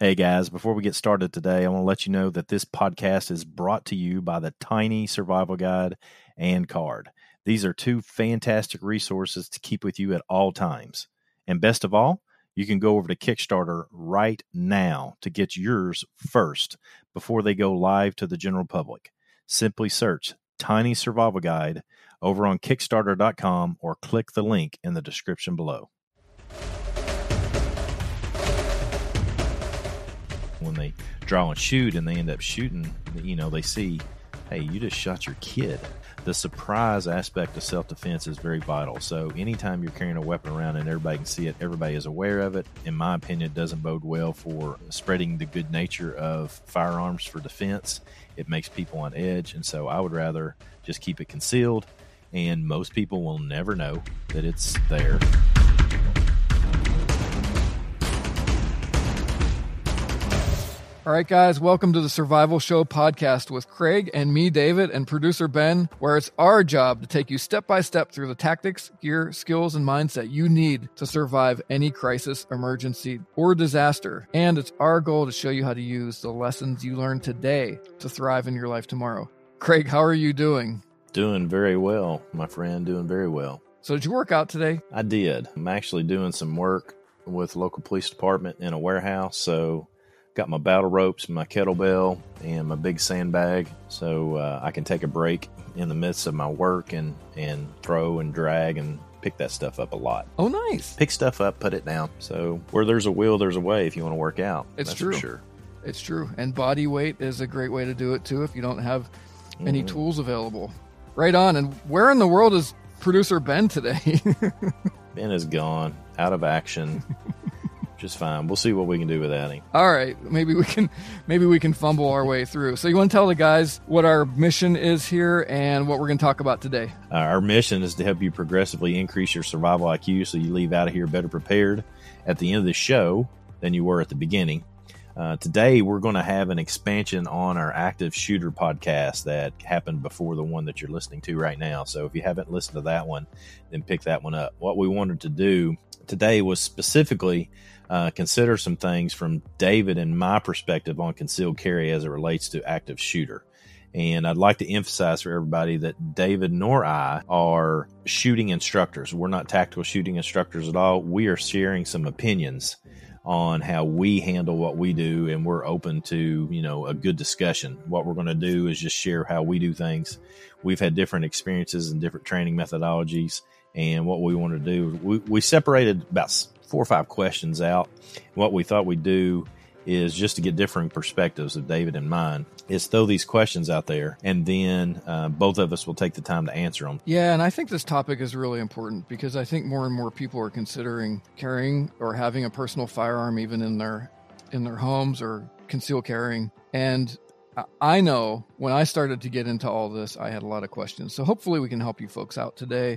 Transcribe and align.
Hey 0.00 0.14
guys, 0.14 0.48
before 0.48 0.74
we 0.74 0.84
get 0.84 0.94
started 0.94 1.32
today, 1.32 1.64
I 1.64 1.68
want 1.68 1.82
to 1.82 1.84
let 1.84 2.06
you 2.06 2.12
know 2.12 2.30
that 2.30 2.46
this 2.46 2.64
podcast 2.64 3.32
is 3.32 3.44
brought 3.44 3.84
to 3.86 3.96
you 3.96 4.22
by 4.22 4.38
the 4.38 4.54
Tiny 4.60 5.08
Survival 5.08 5.56
Guide 5.56 5.96
and 6.36 6.68
Card. 6.68 7.10
These 7.44 7.64
are 7.64 7.72
two 7.72 8.00
fantastic 8.00 8.80
resources 8.80 9.48
to 9.48 9.58
keep 9.58 9.82
with 9.82 9.98
you 9.98 10.14
at 10.14 10.22
all 10.28 10.52
times. 10.52 11.08
And 11.48 11.60
best 11.60 11.82
of 11.82 11.94
all, 11.94 12.22
you 12.54 12.64
can 12.64 12.78
go 12.78 12.94
over 12.94 13.08
to 13.08 13.16
Kickstarter 13.16 13.86
right 13.90 14.40
now 14.54 15.14
to 15.20 15.30
get 15.30 15.56
yours 15.56 16.04
first 16.14 16.76
before 17.12 17.42
they 17.42 17.56
go 17.56 17.72
live 17.72 18.14
to 18.16 18.28
the 18.28 18.36
general 18.36 18.66
public. 18.66 19.10
Simply 19.48 19.88
search 19.88 20.34
Tiny 20.60 20.94
Survival 20.94 21.40
Guide 21.40 21.82
over 22.22 22.46
on 22.46 22.60
Kickstarter.com 22.60 23.78
or 23.80 23.96
click 23.96 24.30
the 24.30 24.44
link 24.44 24.78
in 24.84 24.94
the 24.94 25.02
description 25.02 25.56
below. 25.56 25.90
When 30.60 30.74
they 30.74 30.92
draw 31.20 31.50
and 31.50 31.58
shoot 31.58 31.94
and 31.94 32.06
they 32.06 32.14
end 32.14 32.30
up 32.30 32.40
shooting, 32.40 32.94
you 33.14 33.36
know, 33.36 33.50
they 33.50 33.62
see, 33.62 34.00
hey, 34.50 34.60
you 34.60 34.80
just 34.80 34.96
shot 34.96 35.26
your 35.26 35.36
kid. 35.40 35.80
The 36.24 36.34
surprise 36.34 37.06
aspect 37.06 37.56
of 37.56 37.62
self 37.62 37.88
defense 37.88 38.26
is 38.26 38.38
very 38.38 38.58
vital. 38.58 39.00
So, 39.00 39.30
anytime 39.36 39.82
you're 39.82 39.92
carrying 39.92 40.16
a 40.16 40.20
weapon 40.20 40.52
around 40.52 40.76
and 40.76 40.88
everybody 40.88 41.18
can 41.18 41.26
see 41.26 41.46
it, 41.46 41.56
everybody 41.60 41.94
is 41.94 42.06
aware 42.06 42.40
of 42.40 42.56
it, 42.56 42.66
in 42.84 42.94
my 42.94 43.14
opinion, 43.14 43.50
it 43.50 43.54
doesn't 43.54 43.82
bode 43.82 44.04
well 44.04 44.32
for 44.32 44.78
spreading 44.90 45.38
the 45.38 45.46
good 45.46 45.70
nature 45.70 46.14
of 46.14 46.50
firearms 46.66 47.24
for 47.24 47.40
defense. 47.40 48.00
It 48.36 48.48
makes 48.48 48.68
people 48.68 48.98
on 49.00 49.14
edge. 49.14 49.54
And 49.54 49.64
so, 49.64 49.86
I 49.88 50.00
would 50.00 50.12
rather 50.12 50.56
just 50.82 51.00
keep 51.00 51.20
it 51.20 51.28
concealed, 51.28 51.86
and 52.32 52.66
most 52.66 52.92
people 52.92 53.22
will 53.22 53.38
never 53.38 53.74
know 53.74 54.02
that 54.28 54.44
it's 54.44 54.76
there. 54.88 55.18
All 61.08 61.14
right, 61.14 61.26
guys, 61.26 61.58
welcome 61.58 61.94
to 61.94 62.02
the 62.02 62.10
Survival 62.10 62.58
Show 62.58 62.84
podcast 62.84 63.50
with 63.50 63.66
Craig 63.66 64.10
and 64.12 64.30
me, 64.30 64.50
David, 64.50 64.90
and 64.90 65.06
producer 65.06 65.48
Ben, 65.48 65.88
where 66.00 66.18
it's 66.18 66.30
our 66.38 66.62
job 66.62 67.00
to 67.00 67.06
take 67.06 67.30
you 67.30 67.38
step 67.38 67.66
by 67.66 67.80
step 67.80 68.12
through 68.12 68.28
the 68.28 68.34
tactics, 68.34 68.90
gear, 69.00 69.32
skills, 69.32 69.74
and 69.74 69.86
mindset 69.86 70.30
you 70.30 70.50
need 70.50 70.90
to 70.96 71.06
survive 71.06 71.62
any 71.70 71.90
crisis, 71.90 72.46
emergency, 72.50 73.20
or 73.36 73.54
disaster. 73.54 74.28
And 74.34 74.58
it's 74.58 74.74
our 74.78 75.00
goal 75.00 75.24
to 75.24 75.32
show 75.32 75.48
you 75.48 75.64
how 75.64 75.72
to 75.72 75.80
use 75.80 76.20
the 76.20 76.28
lessons 76.28 76.84
you 76.84 76.94
learned 76.94 77.22
today 77.22 77.80
to 78.00 78.10
thrive 78.10 78.46
in 78.46 78.52
your 78.52 78.68
life 78.68 78.86
tomorrow. 78.86 79.30
Craig, 79.60 79.88
how 79.88 80.02
are 80.02 80.12
you 80.12 80.34
doing? 80.34 80.82
Doing 81.14 81.48
very 81.48 81.78
well, 81.78 82.20
my 82.34 82.48
friend, 82.48 82.84
doing 82.84 83.08
very 83.08 83.30
well. 83.30 83.62
So, 83.80 83.94
did 83.94 84.04
you 84.04 84.12
work 84.12 84.30
out 84.30 84.50
today? 84.50 84.82
I 84.92 85.00
did. 85.00 85.48
I'm 85.56 85.68
actually 85.68 86.02
doing 86.02 86.32
some 86.32 86.54
work 86.54 86.96
with 87.24 87.56
local 87.56 87.82
police 87.82 88.10
department 88.10 88.58
in 88.60 88.74
a 88.74 88.78
warehouse, 88.78 89.38
so 89.38 89.88
got 90.34 90.48
my 90.48 90.58
battle 90.58 90.88
ropes, 90.90 91.28
my 91.28 91.44
kettlebell, 91.44 92.20
and 92.42 92.68
my 92.68 92.74
big 92.76 93.00
sandbag, 93.00 93.68
so 93.88 94.36
uh, 94.36 94.60
I 94.62 94.70
can 94.70 94.84
take 94.84 95.02
a 95.02 95.08
break 95.08 95.48
in 95.76 95.88
the 95.88 95.94
midst 95.94 96.26
of 96.26 96.34
my 96.34 96.48
work 96.48 96.92
and 96.92 97.14
and 97.36 97.68
throw 97.82 98.20
and 98.20 98.32
drag 98.34 98.78
and 98.78 98.98
pick 99.20 99.36
that 99.38 99.50
stuff 99.50 99.80
up 99.80 99.92
a 99.92 99.96
lot. 99.96 100.26
Oh, 100.38 100.48
nice! 100.48 100.94
Pick 100.94 101.10
stuff 101.10 101.40
up, 101.40 101.58
put 101.60 101.74
it 101.74 101.84
down. 101.84 102.10
So 102.18 102.60
where 102.70 102.84
there's 102.84 103.06
a 103.06 103.12
will, 103.12 103.38
there's 103.38 103.56
a 103.56 103.60
way. 103.60 103.86
If 103.86 103.96
you 103.96 104.02
want 104.04 104.12
to 104.12 104.18
work 104.18 104.38
out, 104.40 104.66
it's 104.76 104.90
That's 104.90 104.98
true. 104.98 105.12
sure. 105.12 105.40
It's 105.84 106.00
true, 106.00 106.28
and 106.36 106.54
body 106.54 106.86
weight 106.86 107.16
is 107.20 107.40
a 107.40 107.46
great 107.46 107.70
way 107.72 107.84
to 107.84 107.94
do 107.94 108.14
it 108.14 108.24
too. 108.24 108.42
If 108.42 108.54
you 108.54 108.62
don't 108.62 108.78
have 108.78 109.08
any 109.64 109.82
Mhm. 109.82 109.86
tools 109.88 110.18
available, 110.18 110.72
right 111.16 111.34
on. 111.34 111.56
And 111.56 111.72
where 111.88 112.10
in 112.10 112.18
the 112.18 112.26
world 112.28 112.54
is 112.54 112.74
producer 113.00 113.40
Ben 113.40 113.68
today? 113.68 114.20
Ben 115.14 115.30
is 115.32 115.44
gone, 115.44 115.96
out 116.18 116.32
of 116.32 116.44
action. 116.44 117.02
Just 117.98 118.16
fine. 118.16 118.46
We'll 118.46 118.56
see 118.56 118.72
what 118.72 118.86
we 118.86 118.96
can 118.96 119.08
do 119.08 119.18
without 119.18 119.50
him. 119.50 119.62
All 119.74 119.92
right, 119.92 120.20
maybe 120.22 120.54
we 120.54 120.64
can 120.64 120.88
maybe 121.26 121.46
we 121.46 121.58
can 121.58 121.72
fumble 121.72 122.08
our 122.08 122.24
way 122.24 122.44
through. 122.44 122.76
So 122.76 122.86
you 122.86 122.96
want 122.96 123.10
to 123.10 123.14
tell 123.14 123.26
the 123.26 123.34
guys 123.34 123.80
what 123.86 124.04
our 124.04 124.24
mission 124.24 124.76
is 124.76 125.04
here 125.04 125.44
and 125.48 125.88
what 125.88 125.98
we're 125.98 126.06
going 126.06 126.18
to 126.18 126.24
talk 126.24 126.38
about 126.38 126.60
today? 126.60 126.92
Uh, 127.10 127.16
our 127.16 127.40
mission 127.40 127.82
is 127.82 127.96
to 127.96 128.04
help 128.04 128.22
you 128.22 128.30
progressively 128.30 128.98
increase 128.98 129.34
your 129.34 129.42
survival 129.42 129.88
IQ 129.88 130.28
so 130.28 130.38
you 130.38 130.52
leave 130.52 130.72
out 130.72 130.86
of 130.86 130.94
here 130.94 131.08
better 131.08 131.28
prepared 131.28 131.82
at 132.24 132.38
the 132.38 132.52
end 132.52 132.60
of 132.60 132.64
the 132.66 132.72
show 132.72 133.28
than 133.60 133.74
you 133.74 133.84
were 133.84 134.00
at 134.00 134.08
the 134.08 134.14
beginning. 134.14 134.64
Uh, 135.16 135.36
today, 135.38 135.82
we're 135.82 135.98
going 135.98 136.14
to 136.14 136.22
have 136.22 136.50
an 136.50 136.60
expansion 136.60 137.26
on 137.26 137.56
our 137.56 137.72
active 137.72 138.14
shooter 138.14 138.52
podcast 138.52 139.24
that 139.24 139.52
happened 139.64 140.00
before 140.00 140.36
the 140.36 140.44
one 140.44 140.66
that 140.66 140.80
you're 140.80 140.92
listening 140.92 141.20
to 141.20 141.36
right 141.36 141.58
now. 141.58 141.82
So, 141.82 142.06
if 142.06 142.14
you 142.14 142.22
haven't 142.22 142.52
listened 142.52 142.76
to 142.76 142.82
that 142.82 143.08
one, 143.08 143.26
then 143.72 143.82
pick 143.82 144.02
that 144.02 144.22
one 144.22 144.34
up. 144.34 144.54
What 144.60 144.76
we 144.76 144.86
wanted 144.86 145.22
to 145.22 145.28
do 145.28 145.76
today 146.06 146.40
was 146.40 146.60
specifically 146.60 147.50
uh, 147.90 148.10
consider 148.10 148.56
some 148.56 148.76
things 148.76 149.12
from 149.12 149.42
David 149.56 149.98
and 149.98 150.18
my 150.18 150.38
perspective 150.38 151.00
on 151.00 151.14
concealed 151.14 151.58
carry 151.58 151.90
as 151.90 152.04
it 152.04 152.08
relates 152.08 152.50
to 152.50 152.68
active 152.68 153.00
shooter. 153.00 153.44
And 153.94 154.26
I'd 154.26 154.36
like 154.36 154.58
to 154.58 154.70
emphasize 154.70 155.22
for 155.22 155.32
everybody 155.32 155.78
that 155.78 156.14
David 156.14 156.52
nor 156.52 156.84
I 156.84 157.22
are 157.28 157.88
shooting 158.04 158.50
instructors. 158.50 159.14
We're 159.14 159.28
not 159.28 159.48
tactical 159.48 159.82
shooting 159.82 160.16
instructors 160.16 160.68
at 160.68 160.76
all. 160.76 161.02
We 161.02 161.28
are 161.28 161.38
sharing 161.38 161.86
some 161.86 162.06
opinions 162.06 162.76
on 163.24 163.60
how 163.60 163.84
we 163.84 164.20
handle 164.20 164.56
what 164.56 164.78
we 164.78 164.94
do 164.94 165.28
and 165.28 165.44
we're 165.44 165.66
open 165.66 166.00
to 166.00 166.48
you 166.50 166.62
know 166.62 166.86
a 166.86 166.94
good 166.94 167.14
discussion 167.16 167.78
what 167.86 168.06
we're 168.06 168.14
going 168.14 168.26
to 168.26 168.34
do 168.34 168.68
is 168.68 168.80
just 168.80 168.96
share 168.96 169.22
how 169.22 169.42
we 169.42 169.58
do 169.58 169.74
things 169.74 170.18
we've 170.62 170.80
had 170.80 170.94
different 170.94 171.26
experiences 171.26 171.90
and 171.90 172.00
different 172.00 172.24
training 172.24 172.56
methodologies 172.56 173.42
and 173.74 174.06
what 174.06 174.22
we 174.22 174.34
want 174.34 174.54
to 174.54 174.58
do 174.58 174.98
we, 175.02 175.18
we 175.18 175.40
separated 175.42 176.06
about 176.10 176.34
four 176.68 176.82
or 176.82 176.86
five 176.86 177.08
questions 177.08 177.60
out 177.60 177.88
what 178.34 178.52
we 178.52 178.62
thought 178.62 178.86
we'd 178.86 179.02
do 179.02 179.46
is 179.86 180.14
just 180.14 180.36
to 180.36 180.42
get 180.42 180.54
differing 180.54 180.88
perspectives 180.88 181.56
of 181.56 181.66
david 181.66 181.96
and 181.96 182.08
mine 182.08 182.46
is 182.68 182.86
throw 182.86 183.06
these 183.06 183.24
questions 183.24 183.70
out 183.70 183.86
there 183.86 184.18
and 184.22 184.44
then 184.44 185.00
uh, 185.06 185.28
both 185.28 185.58
of 185.58 185.72
us 185.72 185.86
will 185.86 185.94
take 185.94 186.12
the 186.14 186.20
time 186.20 186.46
to 186.46 186.54
answer 186.54 186.84
them 186.84 187.00
Yeah, 187.06 187.32
and 187.32 187.42
I 187.42 187.50
think 187.50 187.70
this 187.70 187.84
topic 187.84 188.20
is 188.20 188.36
really 188.36 188.60
important 188.60 189.08
because 189.08 189.36
I 189.36 189.44
think 189.44 189.64
more 189.64 189.86
and 189.86 189.94
more 189.94 190.10
people 190.10 190.40
are 190.40 190.50
considering 190.50 191.22
carrying 191.36 191.90
or 191.98 192.12
having 192.12 192.44
a 192.44 192.50
personal 192.50 192.86
firearm 192.86 193.38
even 193.38 193.62
in 193.62 193.78
their 193.78 194.10
in 194.52 194.64
their 194.64 194.76
homes 194.76 195.22
or 195.22 195.48
concealed 195.68 196.04
carrying. 196.04 196.50
And 196.72 197.16
I 197.80 198.00
know 198.00 198.44
when 198.56 198.72
I 198.72 198.84
started 198.84 199.22
to 199.22 199.28
get 199.28 199.46
into 199.46 199.68
all 199.68 199.88
this, 199.88 200.16
I 200.16 200.30
had 200.30 200.42
a 200.42 200.46
lot 200.46 200.64
of 200.64 200.70
questions. 200.70 201.14
So 201.14 201.24
hopefully 201.24 201.60
we 201.60 201.68
can 201.68 201.80
help 201.80 202.00
you 202.00 202.08
folks 202.08 202.38
out 202.38 202.56
today. 202.56 202.96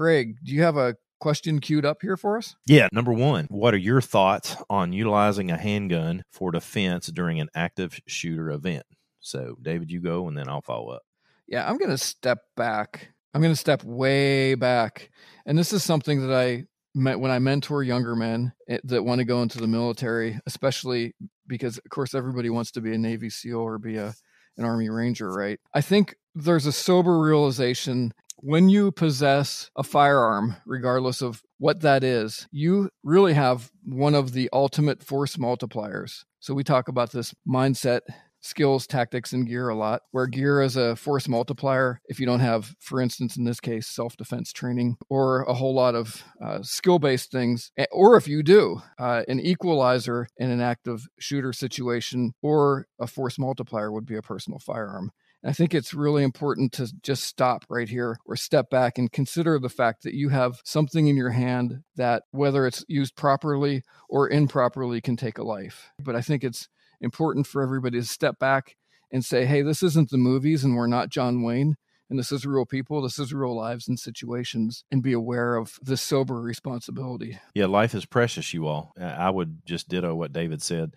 Craig, 0.00 0.36
do 0.42 0.54
you 0.54 0.62
have 0.62 0.78
a 0.78 0.96
question 1.20 1.58
queued 1.58 1.84
up 1.84 1.98
here 2.00 2.16
for 2.16 2.38
us? 2.38 2.56
Yeah. 2.64 2.88
Number 2.90 3.12
one, 3.12 3.46
what 3.50 3.74
are 3.74 3.76
your 3.76 4.00
thoughts 4.00 4.56
on 4.70 4.94
utilizing 4.94 5.50
a 5.50 5.58
handgun 5.58 6.24
for 6.32 6.50
defense 6.50 7.08
during 7.08 7.38
an 7.38 7.50
active 7.54 8.00
shooter 8.06 8.50
event? 8.50 8.84
So, 9.20 9.56
David, 9.60 9.90
you 9.90 10.00
go 10.00 10.26
and 10.26 10.38
then 10.38 10.48
I'll 10.48 10.62
follow 10.62 10.88
up. 10.88 11.02
Yeah, 11.46 11.68
I'm 11.68 11.76
going 11.76 11.90
to 11.90 11.98
step 11.98 12.38
back. 12.56 13.12
I'm 13.34 13.42
going 13.42 13.52
to 13.52 13.60
step 13.60 13.84
way 13.84 14.54
back. 14.54 15.10
And 15.44 15.58
this 15.58 15.70
is 15.74 15.84
something 15.84 16.26
that 16.26 16.34
I 16.34 16.64
met 16.94 17.20
when 17.20 17.30
I 17.30 17.38
mentor 17.38 17.82
younger 17.82 18.16
men 18.16 18.54
eh, 18.70 18.78
that 18.84 19.04
want 19.04 19.18
to 19.18 19.26
go 19.26 19.42
into 19.42 19.58
the 19.58 19.68
military, 19.68 20.40
especially 20.46 21.12
because, 21.46 21.76
of 21.76 21.90
course, 21.90 22.14
everybody 22.14 22.48
wants 22.48 22.70
to 22.70 22.80
be 22.80 22.94
a 22.94 22.98
Navy 22.98 23.28
SEAL 23.28 23.58
or 23.58 23.76
be 23.76 23.98
a 23.98 24.14
an 24.56 24.64
Army 24.64 24.88
Ranger, 24.88 25.30
right? 25.30 25.58
I 25.74 25.80
think 25.80 26.16
there's 26.34 26.66
a 26.66 26.72
sober 26.72 27.18
realization 27.18 28.12
when 28.42 28.68
you 28.68 28.90
possess 28.90 29.70
a 29.76 29.82
firearm, 29.82 30.56
regardless 30.66 31.22
of 31.22 31.42
what 31.58 31.80
that 31.80 32.02
is, 32.02 32.46
you 32.50 32.90
really 33.02 33.34
have 33.34 33.70
one 33.84 34.14
of 34.14 34.32
the 34.32 34.48
ultimate 34.52 35.02
force 35.02 35.36
multipliers. 35.36 36.24
So 36.40 36.54
we 36.54 36.64
talk 36.64 36.88
about 36.88 37.12
this 37.12 37.34
mindset 37.46 38.00
skills, 38.42 38.86
tactics, 38.86 39.32
and 39.34 39.46
gear 39.46 39.68
a 39.68 39.74
lot, 39.76 40.00
where 40.12 40.26
gear 40.26 40.62
is 40.62 40.74
a 40.76 40.96
force 40.96 41.28
multiplier. 41.28 42.00
If 42.06 42.18
you 42.18 42.26
don't 42.26 42.40
have, 42.40 42.74
for 42.80 43.00
instance, 43.00 43.36
in 43.36 43.44
this 43.44 43.60
case, 43.60 43.86
self 43.86 44.16
defense 44.16 44.52
training 44.52 44.96
or 45.08 45.42
a 45.42 45.54
whole 45.54 45.74
lot 45.74 45.94
of 45.94 46.24
uh, 46.42 46.62
skill 46.62 46.98
based 46.98 47.30
things, 47.30 47.70
eh, 47.76 47.86
or 47.92 48.16
if 48.16 48.26
you 48.26 48.42
do, 48.42 48.80
uh, 48.98 49.22
an 49.28 49.40
equalizer 49.40 50.26
in 50.38 50.50
an 50.50 50.60
active 50.60 51.06
shooter 51.18 51.52
situation 51.52 52.32
or 52.42 52.86
a 52.98 53.06
force 53.06 53.38
multiplier 53.38 53.92
would 53.92 54.06
be 54.06 54.16
a 54.16 54.22
personal 54.22 54.58
firearm. 54.58 55.10
I 55.42 55.52
think 55.52 55.74
it's 55.74 55.94
really 55.94 56.22
important 56.22 56.72
to 56.72 56.92
just 57.02 57.24
stop 57.24 57.64
right 57.70 57.88
here 57.88 58.18
or 58.26 58.36
step 58.36 58.68
back 58.68 58.98
and 58.98 59.10
consider 59.10 59.58
the 59.58 59.70
fact 59.70 60.02
that 60.02 60.14
you 60.14 60.28
have 60.28 60.60
something 60.64 61.06
in 61.06 61.16
your 61.16 61.30
hand 61.30 61.82
that, 61.96 62.24
whether 62.30 62.66
it's 62.66 62.84
used 62.88 63.16
properly 63.16 63.82
or 64.08 64.28
improperly, 64.28 65.00
can 65.00 65.16
take 65.16 65.38
a 65.38 65.42
life. 65.42 65.90
But 65.98 66.14
I 66.14 66.20
think 66.20 66.44
it's 66.44 66.68
important 67.00 67.46
for 67.46 67.62
everybody 67.62 67.98
to 67.98 68.06
step 68.06 68.38
back 68.38 68.76
and 69.10 69.24
say, 69.24 69.46
hey, 69.46 69.62
this 69.62 69.82
isn't 69.82 70.10
the 70.10 70.18
movies 70.18 70.62
and 70.62 70.76
we're 70.76 70.86
not 70.86 71.08
John 71.08 71.42
Wayne. 71.42 71.76
And 72.10 72.18
this 72.18 72.32
is 72.32 72.44
real 72.44 72.66
people, 72.66 73.00
this 73.00 73.20
is 73.20 73.32
real 73.32 73.56
lives 73.56 73.86
and 73.86 73.96
situations, 73.96 74.84
and 74.90 75.00
be 75.00 75.12
aware 75.12 75.54
of 75.54 75.78
this 75.80 76.02
sober 76.02 76.40
responsibility. 76.40 77.38
Yeah, 77.54 77.66
life 77.66 77.94
is 77.94 78.04
precious, 78.04 78.52
you 78.52 78.66
all. 78.66 78.92
I 79.00 79.30
would 79.30 79.64
just 79.64 79.88
ditto 79.88 80.16
what 80.16 80.32
David 80.32 80.60
said 80.60 80.94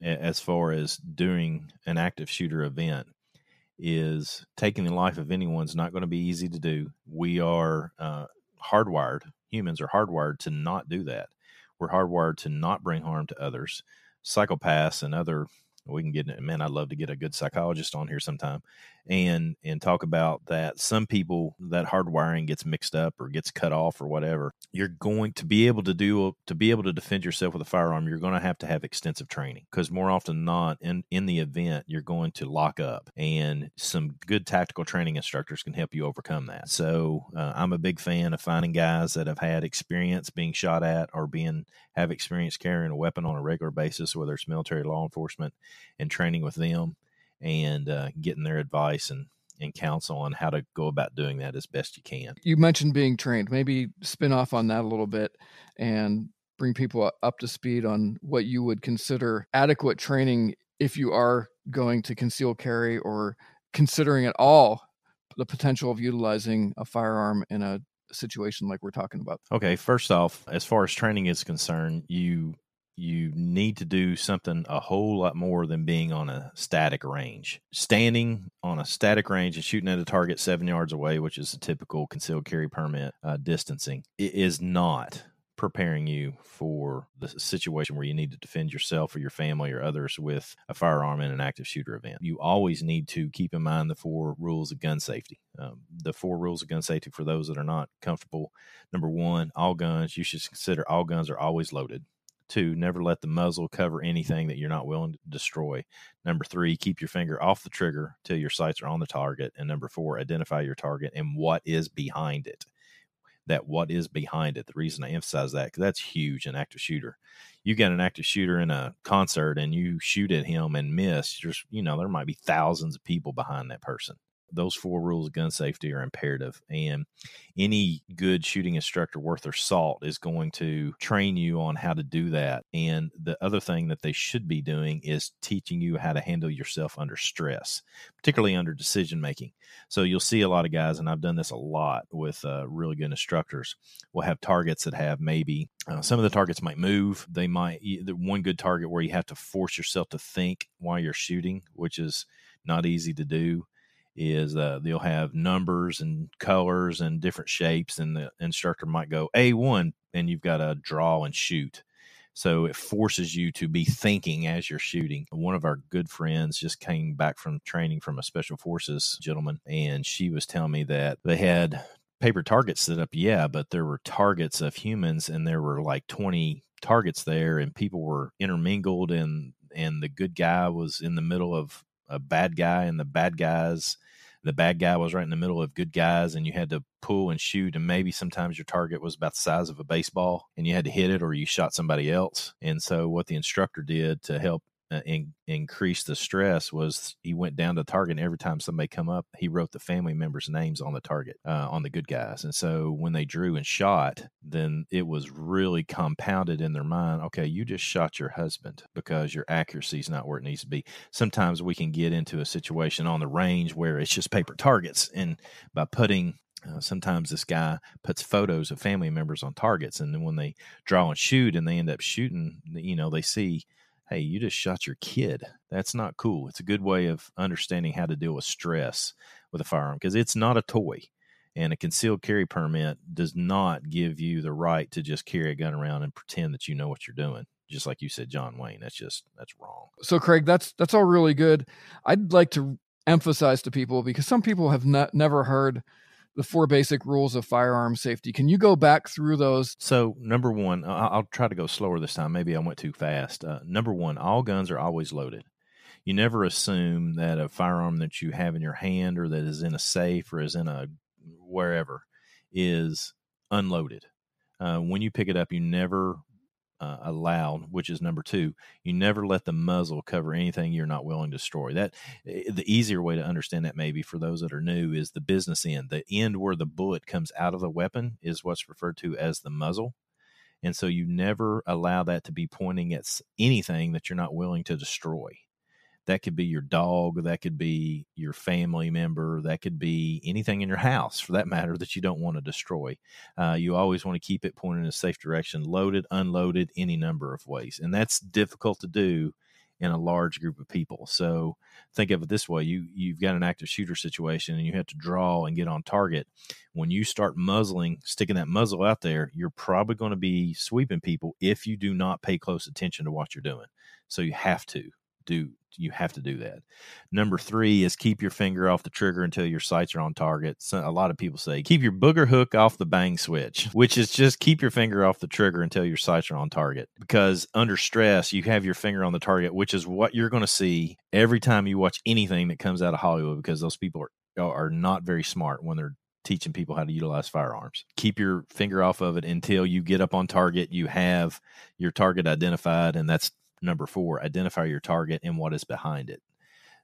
as 0.00 0.38
far 0.38 0.70
as 0.70 0.98
doing 0.98 1.72
an 1.84 1.98
active 1.98 2.30
shooter 2.30 2.62
event. 2.62 3.08
Is 3.84 4.46
taking 4.56 4.84
the 4.84 4.94
life 4.94 5.18
of 5.18 5.32
anyone 5.32 5.64
is 5.64 5.74
not 5.74 5.90
going 5.90 6.02
to 6.02 6.06
be 6.06 6.18
easy 6.18 6.48
to 6.48 6.58
do. 6.60 6.90
We 7.10 7.40
are 7.40 7.92
uh, 7.98 8.26
hardwired, 8.70 9.22
humans 9.50 9.80
are 9.80 9.88
hardwired 9.88 10.38
to 10.38 10.50
not 10.50 10.88
do 10.88 11.02
that. 11.04 11.30
We're 11.80 11.90
hardwired 11.90 12.36
to 12.38 12.48
not 12.48 12.84
bring 12.84 13.02
harm 13.02 13.26
to 13.26 13.42
others. 13.42 13.82
Psychopaths 14.24 15.02
and 15.02 15.12
other 15.12 15.46
we 15.86 16.02
can 16.02 16.12
get 16.12 16.40
man 16.40 16.60
i'd 16.60 16.70
love 16.70 16.88
to 16.88 16.96
get 16.96 17.10
a 17.10 17.16
good 17.16 17.34
psychologist 17.34 17.94
on 17.94 18.08
here 18.08 18.20
sometime 18.20 18.62
and 19.08 19.56
and 19.64 19.82
talk 19.82 20.02
about 20.02 20.46
that. 20.46 20.78
Some 20.78 21.06
people 21.06 21.56
that 21.58 21.86
hardwiring 21.86 22.46
gets 22.46 22.64
mixed 22.64 22.94
up 22.94 23.14
or 23.20 23.28
gets 23.28 23.50
cut 23.50 23.72
off 23.72 24.00
or 24.00 24.06
whatever. 24.06 24.54
You're 24.72 24.88
going 24.88 25.32
to 25.34 25.44
be 25.46 25.66
able 25.66 25.82
to 25.84 25.94
do 25.94 26.36
to 26.46 26.54
be 26.54 26.70
able 26.70 26.84
to 26.84 26.92
defend 26.92 27.24
yourself 27.24 27.54
with 27.54 27.62
a 27.62 27.66
firearm 27.66 28.06
you're 28.06 28.18
going 28.18 28.34
to 28.34 28.40
have 28.40 28.58
to 28.58 28.66
have 28.66 28.84
extensive 28.84 29.28
training 29.28 29.66
because 29.70 29.90
more 29.90 30.10
often 30.10 30.36
than 30.36 30.44
not 30.44 30.78
in 30.80 31.04
in 31.10 31.26
the 31.26 31.40
event 31.40 31.84
you're 31.88 32.00
going 32.00 32.30
to 32.32 32.46
lock 32.46 32.80
up 32.80 33.10
and 33.16 33.70
some 33.76 34.14
good 34.26 34.46
tactical 34.46 34.84
training 34.84 35.16
instructors 35.16 35.62
can 35.62 35.72
help 35.72 35.94
you 35.94 36.04
overcome 36.04 36.46
that. 36.46 36.68
So 36.68 37.26
uh, 37.36 37.52
i'm 37.56 37.72
a 37.72 37.78
big 37.78 37.98
fan 37.98 38.32
of 38.34 38.40
finding 38.40 38.72
guys 38.72 39.14
that 39.14 39.26
have 39.26 39.38
had 39.38 39.64
experience 39.64 40.30
being 40.30 40.52
shot 40.52 40.82
at 40.82 41.10
or 41.12 41.26
being 41.26 41.66
have 41.92 42.10
experience 42.10 42.56
carrying 42.56 42.90
a 42.90 42.96
weapon 42.96 43.24
on 43.24 43.36
a 43.36 43.42
regular 43.42 43.70
basis 43.70 44.16
whether 44.16 44.34
it's 44.34 44.48
military 44.48 44.82
law 44.82 45.04
enforcement 45.04 45.54
and 45.98 46.10
training 46.10 46.42
with 46.42 46.54
them 46.54 46.96
and 47.40 47.88
uh, 47.88 48.08
getting 48.20 48.44
their 48.44 48.58
advice 48.58 49.10
and 49.10 49.26
and 49.60 49.74
counsel 49.74 50.18
on 50.18 50.32
how 50.32 50.50
to 50.50 50.64
go 50.74 50.88
about 50.88 51.14
doing 51.14 51.38
that 51.38 51.54
as 51.54 51.66
best 51.66 51.96
you 51.96 52.02
can. 52.02 52.34
You 52.42 52.56
mentioned 52.56 52.94
being 52.94 53.16
trained. 53.16 53.50
Maybe 53.50 53.88
spin 54.00 54.32
off 54.32 54.52
on 54.52 54.66
that 54.68 54.80
a 54.80 54.88
little 54.88 55.06
bit 55.06 55.32
and 55.78 56.28
bring 56.58 56.74
people 56.74 57.10
up 57.22 57.38
to 57.38 57.48
speed 57.48 57.84
on 57.84 58.18
what 58.20 58.44
you 58.44 58.62
would 58.62 58.82
consider 58.82 59.46
adequate 59.54 59.98
training 59.98 60.54
if 60.78 60.96
you 60.96 61.12
are 61.12 61.48
going 61.70 62.02
to 62.02 62.14
conceal 62.14 62.54
carry 62.54 62.98
or 62.98 63.36
considering 63.72 64.26
at 64.26 64.36
all 64.38 64.82
the 65.36 65.46
potential 65.46 65.90
of 65.90 66.00
utilizing 66.00 66.74
a 66.76 66.84
firearm 66.84 67.44
in 67.48 67.62
a 67.62 67.80
situation 68.12 68.68
like 68.68 68.82
we're 68.82 68.90
talking 68.90 69.20
about. 69.20 69.40
Okay, 69.50 69.76
first 69.76 70.10
off, 70.10 70.44
as 70.48 70.64
far 70.64 70.84
as 70.84 70.92
training 70.92 71.26
is 71.26 71.44
concerned, 71.44 72.04
you 72.08 72.54
you 72.96 73.32
need 73.34 73.78
to 73.78 73.84
do 73.84 74.16
something 74.16 74.66
a 74.68 74.78
whole 74.78 75.18
lot 75.18 75.34
more 75.34 75.66
than 75.66 75.84
being 75.84 76.12
on 76.12 76.28
a 76.28 76.52
static 76.54 77.04
range. 77.04 77.60
Standing 77.72 78.50
on 78.62 78.78
a 78.78 78.84
static 78.84 79.30
range 79.30 79.56
and 79.56 79.64
shooting 79.64 79.88
at 79.88 79.98
a 79.98 80.04
target 80.04 80.38
seven 80.38 80.68
yards 80.68 80.92
away, 80.92 81.18
which 81.18 81.38
is 81.38 81.54
a 81.54 81.58
typical 81.58 82.06
concealed 82.06 82.44
carry 82.44 82.68
permit 82.68 83.14
uh, 83.24 83.38
distancing, 83.42 84.04
it 84.18 84.34
is 84.34 84.60
not 84.60 85.22
preparing 85.62 86.08
you 86.08 86.32
for 86.42 87.06
the 87.20 87.28
situation 87.28 87.94
where 87.94 88.04
you 88.04 88.12
need 88.12 88.32
to 88.32 88.36
defend 88.36 88.72
yourself 88.72 89.14
or 89.14 89.20
your 89.20 89.30
family 89.30 89.70
or 89.70 89.80
others 89.80 90.18
with 90.18 90.56
a 90.68 90.74
firearm 90.74 91.20
in 91.20 91.30
an 91.30 91.40
active 91.40 91.68
shooter 91.68 91.94
event. 91.94 92.18
You 92.20 92.40
always 92.40 92.82
need 92.82 93.06
to 93.10 93.30
keep 93.30 93.54
in 93.54 93.62
mind 93.62 93.88
the 93.88 93.94
four 93.94 94.34
rules 94.40 94.72
of 94.72 94.80
gun 94.80 94.98
safety. 94.98 95.38
Um, 95.60 95.82
the 96.02 96.12
four 96.12 96.36
rules 96.36 96.62
of 96.62 96.68
gun 96.68 96.82
safety 96.82 97.10
for 97.10 97.22
those 97.22 97.46
that 97.46 97.58
are 97.58 97.62
not 97.62 97.90
comfortable. 98.00 98.50
Number 98.92 99.08
one, 99.08 99.52
all 99.54 99.74
guns, 99.74 100.16
you 100.16 100.24
should 100.24 100.44
consider 100.48 100.84
all 100.90 101.04
guns 101.04 101.30
are 101.30 101.38
always 101.38 101.72
loaded. 101.72 102.02
Two, 102.48 102.74
never 102.74 103.00
let 103.00 103.20
the 103.20 103.28
muzzle 103.28 103.68
cover 103.68 104.02
anything 104.02 104.48
that 104.48 104.58
you're 104.58 104.68
not 104.68 104.88
willing 104.88 105.12
to 105.12 105.18
destroy. 105.28 105.84
Number 106.24 106.44
three, 106.44 106.76
keep 106.76 107.00
your 107.00 107.06
finger 107.06 107.40
off 107.40 107.62
the 107.62 107.70
trigger 107.70 108.16
till 108.24 108.36
your 108.36 108.50
sights 108.50 108.82
are 108.82 108.88
on 108.88 108.98
the 108.98 109.06
target. 109.06 109.52
And 109.56 109.68
number 109.68 109.88
four, 109.88 110.18
identify 110.18 110.62
your 110.62 110.74
target 110.74 111.12
and 111.14 111.36
what 111.36 111.62
is 111.64 111.88
behind 111.88 112.48
it. 112.48 112.66
That 113.46 113.66
what 113.66 113.90
is 113.90 114.08
behind 114.08 114.56
it. 114.56 114.66
The 114.66 114.72
reason 114.76 115.04
I 115.04 115.10
emphasize 115.10 115.52
that 115.52 115.66
because 115.66 115.80
that's 115.80 116.00
huge 116.00 116.46
in 116.46 116.54
active 116.54 116.80
shooter. 116.80 117.18
You 117.64 117.74
get 117.74 117.92
an 117.92 118.00
active 118.00 118.26
shooter 118.26 118.60
in 118.60 118.70
a 118.70 118.94
concert 119.04 119.58
and 119.58 119.74
you 119.74 119.98
shoot 120.00 120.32
at 120.32 120.46
him 120.46 120.76
and 120.76 120.94
miss. 120.94 121.32
Just 121.32 121.64
you 121.70 121.82
know 121.82 121.98
there 121.98 122.08
might 122.08 122.26
be 122.26 122.38
thousands 122.44 122.96
of 122.96 123.04
people 123.04 123.32
behind 123.32 123.70
that 123.70 123.82
person 123.82 124.16
those 124.52 124.74
four 124.74 125.00
rules 125.00 125.26
of 125.26 125.32
gun 125.32 125.50
safety 125.50 125.92
are 125.92 126.02
imperative. 126.02 126.60
And 126.70 127.06
any 127.56 128.02
good 128.14 128.44
shooting 128.44 128.74
instructor 128.74 129.18
worth 129.18 129.42
their 129.42 129.52
salt 129.52 130.04
is 130.04 130.18
going 130.18 130.50
to 130.52 130.92
train 131.00 131.36
you 131.36 131.60
on 131.60 131.76
how 131.76 131.94
to 131.94 132.02
do 132.02 132.30
that. 132.30 132.64
And 132.72 133.10
the 133.20 133.36
other 133.42 133.60
thing 133.60 133.88
that 133.88 134.02
they 134.02 134.12
should 134.12 134.48
be 134.48 134.62
doing 134.62 135.00
is 135.02 135.32
teaching 135.40 135.80
you 135.80 135.96
how 135.96 136.12
to 136.12 136.20
handle 136.20 136.50
yourself 136.50 136.98
under 136.98 137.16
stress, 137.16 137.82
particularly 138.16 138.54
under 138.54 138.74
decision 138.74 139.20
making. 139.20 139.52
So 139.88 140.02
you'll 140.02 140.20
see 140.20 140.42
a 140.42 140.48
lot 140.48 140.66
of 140.66 140.72
guys, 140.72 140.98
and 140.98 141.08
I've 141.08 141.20
done 141.20 141.36
this 141.36 141.50
a 141.50 141.56
lot 141.56 142.06
with 142.12 142.44
uh, 142.44 142.66
really 142.68 142.96
good 142.96 143.10
instructors, 143.10 143.76
will 144.12 144.22
have 144.22 144.40
targets 144.40 144.84
that 144.84 144.94
have 144.94 145.20
maybe 145.20 145.68
uh, 145.86 146.02
some 146.02 146.18
of 146.18 146.24
the 146.24 146.30
targets 146.30 146.62
might 146.62 146.78
move. 146.78 147.26
They 147.30 147.46
might, 147.46 147.80
one 148.08 148.42
good 148.42 148.58
target 148.58 148.90
where 148.90 149.02
you 149.02 149.12
have 149.12 149.26
to 149.26 149.34
force 149.34 149.78
yourself 149.78 150.10
to 150.10 150.18
think 150.18 150.68
while 150.78 150.98
you're 150.98 151.12
shooting, 151.12 151.62
which 151.72 151.98
is 151.98 152.26
not 152.64 152.86
easy 152.86 153.12
to 153.14 153.24
do 153.24 153.66
is 154.16 154.56
uh, 154.56 154.80
they'll 154.82 154.98
have 154.98 155.34
numbers 155.34 156.00
and 156.00 156.28
colors 156.38 157.00
and 157.00 157.20
different 157.20 157.48
shapes, 157.48 157.98
and 157.98 158.16
the 158.16 158.30
instructor 158.40 158.86
might 158.86 159.08
go 159.08 159.30
A1, 159.34 159.92
and 160.14 160.28
you've 160.30 160.40
got 160.40 160.58
to 160.58 160.74
draw 160.74 161.24
and 161.24 161.34
shoot. 161.34 161.82
So 162.34 162.64
it 162.64 162.76
forces 162.76 163.36
you 163.36 163.52
to 163.52 163.68
be 163.68 163.84
thinking 163.84 164.46
as 164.46 164.70
you're 164.70 164.78
shooting. 164.78 165.26
One 165.30 165.54
of 165.54 165.64
our 165.64 165.76
good 165.90 166.08
friends 166.08 166.58
just 166.58 166.80
came 166.80 167.14
back 167.14 167.38
from 167.38 167.60
training 167.64 168.00
from 168.00 168.18
a 168.18 168.22
special 168.22 168.56
forces 168.56 169.18
gentleman, 169.20 169.60
and 169.66 170.04
she 170.06 170.30
was 170.30 170.46
telling 170.46 170.72
me 170.72 170.84
that 170.84 171.18
they 171.24 171.36
had 171.36 171.84
paper 172.20 172.42
targets 172.42 172.82
set 172.82 172.98
up, 172.98 173.10
yeah, 173.12 173.48
but 173.48 173.70
there 173.70 173.84
were 173.84 174.00
targets 174.04 174.60
of 174.60 174.76
humans, 174.76 175.28
and 175.28 175.46
there 175.46 175.60
were 175.60 175.82
like 175.82 176.06
20 176.06 176.64
targets 176.80 177.24
there, 177.24 177.58
and 177.58 177.74
people 177.74 178.00
were 178.00 178.32
intermingled, 178.38 179.10
and 179.10 179.52
and 179.74 180.02
the 180.02 180.08
good 180.08 180.34
guy 180.34 180.68
was 180.68 181.00
in 181.00 181.14
the 181.14 181.22
middle 181.22 181.54
of 181.54 181.84
a 182.12 182.18
bad 182.18 182.56
guy 182.56 182.84
and 182.84 183.00
the 183.00 183.04
bad 183.04 183.36
guys 183.36 183.96
the 184.44 184.52
bad 184.52 184.78
guy 184.78 184.96
was 184.96 185.14
right 185.14 185.22
in 185.22 185.30
the 185.30 185.36
middle 185.36 185.62
of 185.62 185.74
good 185.74 185.92
guys 185.92 186.34
and 186.34 186.46
you 186.46 186.52
had 186.52 186.70
to 186.70 186.82
pull 187.00 187.30
and 187.30 187.40
shoot 187.40 187.76
and 187.76 187.86
maybe 187.86 188.10
sometimes 188.10 188.58
your 188.58 188.64
target 188.64 189.00
was 189.00 189.14
about 189.14 189.34
the 189.34 189.40
size 189.40 189.68
of 189.68 189.78
a 189.78 189.84
baseball 189.84 190.48
and 190.56 190.66
you 190.66 190.74
had 190.74 190.84
to 190.84 190.90
hit 190.90 191.10
it 191.10 191.22
or 191.22 191.32
you 191.32 191.46
shot 191.46 191.72
somebody 191.72 192.10
else. 192.10 192.52
And 192.60 192.82
so 192.82 193.08
what 193.08 193.26
the 193.26 193.36
instructor 193.36 193.82
did 193.82 194.22
to 194.24 194.38
help 194.38 194.62
uh, 194.92 195.00
in, 195.06 195.32
increase 195.46 196.02
the 196.02 196.14
stress 196.14 196.72
was 196.72 197.16
he 197.22 197.32
went 197.32 197.56
down 197.56 197.76
to 197.76 197.84
target 197.84 198.18
every 198.18 198.38
time 198.38 198.60
somebody 198.60 198.86
come 198.88 199.08
up 199.08 199.26
he 199.38 199.48
wrote 199.48 199.72
the 199.72 199.78
family 199.78 200.12
members 200.12 200.48
names 200.48 200.80
on 200.80 200.92
the 200.92 201.00
target 201.00 201.36
uh, 201.46 201.68
on 201.70 201.82
the 201.82 201.90
good 201.90 202.06
guys. 202.06 202.44
And 202.44 202.54
so 202.54 202.90
when 202.90 203.12
they 203.12 203.24
drew 203.24 203.56
and 203.56 203.66
shot 203.66 204.26
then 204.42 204.84
it 204.90 205.06
was 205.06 205.30
really 205.30 205.82
compounded 205.82 206.60
in 206.60 206.72
their 206.72 206.84
mind 206.84 207.22
okay 207.22 207.46
you 207.46 207.64
just 207.64 207.84
shot 207.84 208.18
your 208.18 208.30
husband 208.30 208.82
because 208.94 209.34
your 209.34 209.44
accuracy 209.48 209.98
is 209.98 210.10
not 210.10 210.26
where 210.26 210.38
it 210.38 210.44
needs 210.44 210.60
to 210.60 210.68
be. 210.68 210.84
Sometimes 211.10 211.62
we 211.62 211.74
can 211.74 211.90
get 211.90 212.12
into 212.12 212.40
a 212.40 212.44
situation 212.44 213.06
on 213.06 213.20
the 213.20 213.26
range 213.26 213.74
where 213.74 213.98
it's 213.98 214.14
just 214.14 214.30
paper 214.30 214.54
targets 214.54 215.10
and 215.14 215.40
by 215.74 215.84
putting 215.84 216.34
uh, 216.68 216.80
sometimes 216.80 217.30
this 217.30 217.44
guy 217.44 217.78
puts 218.04 218.22
photos 218.22 218.70
of 218.70 218.80
family 218.80 219.10
members 219.10 219.42
on 219.42 219.52
targets 219.54 220.00
and 220.00 220.14
then 220.14 220.22
when 220.22 220.36
they 220.36 220.54
draw 220.84 221.08
and 221.08 221.18
shoot 221.18 221.56
and 221.56 221.66
they 221.66 221.78
end 221.78 221.90
up 221.90 222.00
shooting 222.00 222.60
you 222.72 222.94
know 222.94 223.10
they 223.10 223.22
see 223.22 223.64
hey, 224.08 224.20
you 224.20 224.40
just 224.40 224.56
shot 224.56 224.86
your 224.86 224.96
kid. 225.00 225.44
That's 225.70 225.94
not 225.94 226.16
cool. 226.16 226.48
It's 226.48 226.60
a 226.60 226.64
good 226.64 226.82
way 226.82 227.06
of 227.06 227.30
understanding 227.36 227.92
how 227.92 228.06
to 228.06 228.16
deal 228.16 228.34
with 228.34 228.44
stress 228.44 229.14
with 229.52 229.60
a 229.60 229.64
firearm 229.64 229.96
because 229.96 230.14
it's 230.14 230.36
not 230.36 230.56
a 230.56 230.62
toy. 230.62 231.02
And 231.54 231.72
a 231.72 231.76
concealed 231.76 232.22
carry 232.22 232.46
permit 232.46 232.98
does 233.12 233.34
not 233.36 233.90
give 233.90 234.18
you 234.20 234.40
the 234.40 234.52
right 234.52 234.90
to 234.92 235.02
just 235.02 235.26
carry 235.26 235.50
a 235.50 235.54
gun 235.54 235.74
around 235.74 236.02
and 236.02 236.14
pretend 236.14 236.54
that 236.54 236.66
you 236.66 236.74
know 236.74 236.88
what 236.88 237.06
you're 237.06 237.14
doing. 237.14 237.44
Just 237.68 237.86
like 237.86 238.02
you 238.02 238.08
said, 238.08 238.30
John 238.30 238.56
Wayne, 238.58 238.80
that's 238.80 238.94
just 238.94 239.24
that's 239.36 239.54
wrong. 239.60 239.88
So, 240.00 240.18
Craig, 240.18 240.44
that's 240.46 240.72
that's 240.78 240.94
all 240.94 241.04
really 241.04 241.34
good. 241.34 241.66
I'd 242.04 242.32
like 242.32 242.50
to 242.52 242.78
emphasize 243.06 243.62
to 243.62 243.70
people 243.70 244.02
because 244.02 244.26
some 244.26 244.42
people 244.42 244.70
have 244.70 244.84
not, 244.84 245.14
never 245.14 245.44
heard 245.44 245.82
the 246.34 246.42
four 246.42 246.66
basic 246.66 247.04
rules 247.04 247.34
of 247.34 247.44
firearm 247.44 247.96
safety. 247.96 248.32
Can 248.32 248.48
you 248.48 248.58
go 248.58 248.76
back 248.76 249.08
through 249.08 249.36
those? 249.36 249.76
So, 249.78 250.16
number 250.18 250.50
one, 250.50 250.84
I'll 250.86 251.28
try 251.30 251.48
to 251.48 251.54
go 251.54 251.66
slower 251.66 252.00
this 252.00 252.14
time. 252.14 252.32
Maybe 252.32 252.56
I 252.56 252.60
went 252.60 252.78
too 252.78 252.92
fast. 252.92 253.44
Uh, 253.44 253.60
number 253.64 253.92
one, 253.92 254.18
all 254.18 254.42
guns 254.42 254.70
are 254.70 254.78
always 254.78 255.12
loaded. 255.12 255.44
You 256.04 256.14
never 256.14 256.44
assume 256.44 257.14
that 257.14 257.38
a 257.38 257.48
firearm 257.48 257.98
that 257.98 258.22
you 258.22 258.32
have 258.32 258.56
in 258.56 258.62
your 258.62 258.72
hand 258.72 259.18
or 259.18 259.28
that 259.28 259.44
is 259.44 259.62
in 259.62 259.74
a 259.74 259.78
safe 259.78 260.32
or 260.32 260.40
is 260.40 260.54
in 260.54 260.66
a 260.66 260.86
wherever 261.38 262.02
is 262.52 263.14
unloaded. 263.50 264.06
Uh, 264.58 264.78
when 264.78 265.02
you 265.02 265.10
pick 265.10 265.28
it 265.28 265.36
up, 265.36 265.52
you 265.52 265.60
never 265.60 266.16
uh, 266.82 266.98
allowed, 267.04 267.70
which 267.70 267.88
is 267.88 268.02
number 268.02 268.24
two. 268.24 268.54
You 268.82 268.92
never 268.92 269.24
let 269.24 269.44
the 269.44 269.52
muzzle 269.52 270.02
cover 270.02 270.34
anything 270.34 270.72
you're 270.72 270.84
not 270.84 271.04
willing 271.04 271.30
to 271.30 271.36
destroy. 271.36 271.72
That 271.72 271.94
eh, 272.26 272.42
the 272.50 272.70
easier 272.70 273.00
way 273.00 273.14
to 273.14 273.24
understand 273.24 273.64
that 273.64 273.76
maybe 273.76 274.02
for 274.02 274.18
those 274.18 274.40
that 274.40 274.52
are 274.52 274.60
new 274.60 274.92
is 274.92 275.12
the 275.12 275.20
business 275.20 275.64
end. 275.64 275.90
The 275.90 276.04
end 276.10 276.38
where 276.38 276.56
the 276.56 276.66
bullet 276.66 277.06
comes 277.06 277.30
out 277.38 277.54
of 277.54 277.60
the 277.60 277.70
weapon 277.70 278.18
is 278.20 278.42
what's 278.42 278.68
referred 278.68 278.96
to 278.98 279.16
as 279.16 279.40
the 279.40 279.50
muzzle. 279.50 279.94
And 280.60 280.74
so 280.74 280.86
you 280.86 281.06
never 281.06 281.62
allow 281.66 282.02
that 282.02 282.24
to 282.24 282.32
be 282.32 282.48
pointing 282.48 282.92
at 282.92 283.20
anything 283.38 283.92
that 283.92 284.10
you're 284.10 284.16
not 284.16 284.34
willing 284.34 284.64
to 284.64 284.76
destroy. 284.76 285.30
That 286.06 286.22
could 286.22 286.34
be 286.34 286.44
your 286.44 286.62
dog, 286.62 287.22
that 287.24 287.40
could 287.40 287.56
be 287.56 288.06
your 288.16 288.32
family 288.32 288.90
member, 288.90 289.40
that 289.42 289.60
could 289.60 289.78
be 289.78 290.20
anything 290.24 290.60
in 290.60 290.68
your 290.68 290.78
house 290.78 291.20
for 291.20 291.32
that 291.32 291.46
matter 291.46 291.76
that 291.78 291.94
you 291.94 292.02
don't 292.02 292.20
want 292.20 292.36
to 292.36 292.40
destroy. 292.40 292.96
Uh, 293.38 293.56
you 293.58 293.76
always 293.76 294.04
want 294.04 294.16
to 294.16 294.26
keep 294.26 294.44
it 294.44 294.56
pointed 294.56 294.80
in 294.82 294.88
a 294.88 294.92
safe 294.92 295.18
direction, 295.18 295.62
loaded, 295.62 296.04
unloaded, 296.10 296.70
any 296.76 296.96
number 296.96 297.32
of 297.32 297.46
ways. 297.46 297.80
And 297.82 297.94
that's 297.94 298.18
difficult 298.18 298.80
to 298.80 298.88
do 298.88 299.32
in 299.82 299.90
a 299.90 299.98
large 299.98 300.40
group 300.40 300.60
of 300.60 300.68
people. 300.68 301.06
So 301.06 301.56
think 301.94 302.12
of 302.12 302.22
it 302.22 302.28
this 302.28 302.48
way: 302.48 302.62
you 302.62 302.86
you've 302.94 303.20
got 303.20 303.34
an 303.34 303.42
active 303.42 303.68
shooter 303.68 303.96
situation, 303.96 304.56
and 304.56 304.64
you 304.64 304.72
have 304.74 304.86
to 304.86 304.96
draw 304.96 305.44
and 305.44 305.56
get 305.56 305.68
on 305.68 305.82
target. 305.82 306.26
When 306.72 306.90
you 306.90 307.04
start 307.04 307.36
muzzling, 307.36 307.98
sticking 308.04 308.36
that 308.36 308.48
muzzle 308.48 308.84
out 308.84 309.00
there, 309.00 309.30
you're 309.34 309.50
probably 309.50 309.96
going 309.96 310.10
to 310.10 310.16
be 310.16 310.54
sweeping 310.54 311.00
people 311.00 311.36
if 311.40 311.66
you 311.66 311.76
do 311.76 311.94
not 311.94 312.22
pay 312.22 312.38
close 312.38 312.66
attention 312.66 313.04
to 313.04 313.10
what 313.10 313.34
you're 313.34 313.42
doing. 313.42 313.66
So 314.08 314.22
you 314.22 314.32
have 314.32 314.64
to 314.66 314.90
do 315.24 315.50
you 315.78 315.90
have 315.90 316.12
to 316.14 316.20
do 316.20 316.38
that. 316.38 316.60
Number 317.10 317.38
three 317.38 317.84
is 317.84 317.96
keep 317.96 318.22
your 318.22 318.30
finger 318.30 318.68
off 318.68 318.82
the 318.82 318.90
trigger 318.90 319.22
until 319.22 319.46
your 319.46 319.60
sights 319.60 319.94
are 319.94 320.00
on 320.00 320.14
target. 320.14 320.56
So 320.60 320.86
a 320.86 320.90
lot 320.90 321.10
of 321.10 321.16
people 321.16 321.38
say 321.38 321.62
keep 321.62 321.82
your 321.82 321.92
booger 321.92 322.28
hook 322.28 322.54
off 322.54 322.78
the 322.78 322.86
bang 322.86 323.18
switch, 323.18 323.68
which 323.72 323.98
is 323.98 324.10
just 324.10 324.40
keep 324.40 324.62
your 324.62 324.70
finger 324.70 325.04
off 325.04 325.20
the 325.20 325.26
trigger 325.26 325.62
until 325.62 325.84
your 325.84 325.96
sights 325.96 326.30
are 326.30 326.36
on 326.36 326.50
target. 326.50 326.88
Because 326.98 327.46
under 327.54 327.76
stress, 327.76 328.32
you 328.32 328.42
have 328.44 328.64
your 328.64 328.74
finger 328.74 329.04
on 329.04 329.12
the 329.12 329.18
target, 329.18 329.54
which 329.54 329.74
is 329.74 329.86
what 329.86 330.14
you're 330.14 330.30
going 330.30 330.42
to 330.42 330.46
see 330.46 330.96
every 331.12 331.40
time 331.40 331.66
you 331.66 331.78
watch 331.78 332.00
anything 332.06 332.48
that 332.48 332.58
comes 332.58 332.82
out 332.82 332.94
of 332.94 333.00
Hollywood. 333.00 333.38
Because 333.38 333.60
those 333.60 333.76
people 333.76 334.02
are 334.02 334.10
are 334.38 334.70
not 334.70 335.02
very 335.02 335.22
smart 335.22 335.62
when 335.62 335.76
they're 335.76 335.94
teaching 336.24 336.52
people 336.52 336.74
how 336.74 336.84
to 336.84 336.92
utilize 336.92 337.28
firearms. 337.28 337.84
Keep 337.96 338.18
your 338.18 338.44
finger 338.48 338.82
off 338.82 339.00
of 339.00 339.16
it 339.16 339.24
until 339.24 339.66
you 339.66 339.82
get 339.82 340.00
up 340.00 340.14
on 340.14 340.26
target. 340.26 340.72
You 340.72 340.86
have 340.86 341.40
your 341.78 341.90
target 341.90 342.26
identified, 342.26 342.96
and 342.96 343.10
that's 343.10 343.30
number 343.62 343.86
four, 343.86 344.22
identify 344.22 344.64
your 344.64 344.80
target 344.80 345.20
and 345.22 345.38
what 345.38 345.54
is 345.54 345.64
behind 345.64 346.10
it. 346.10 346.22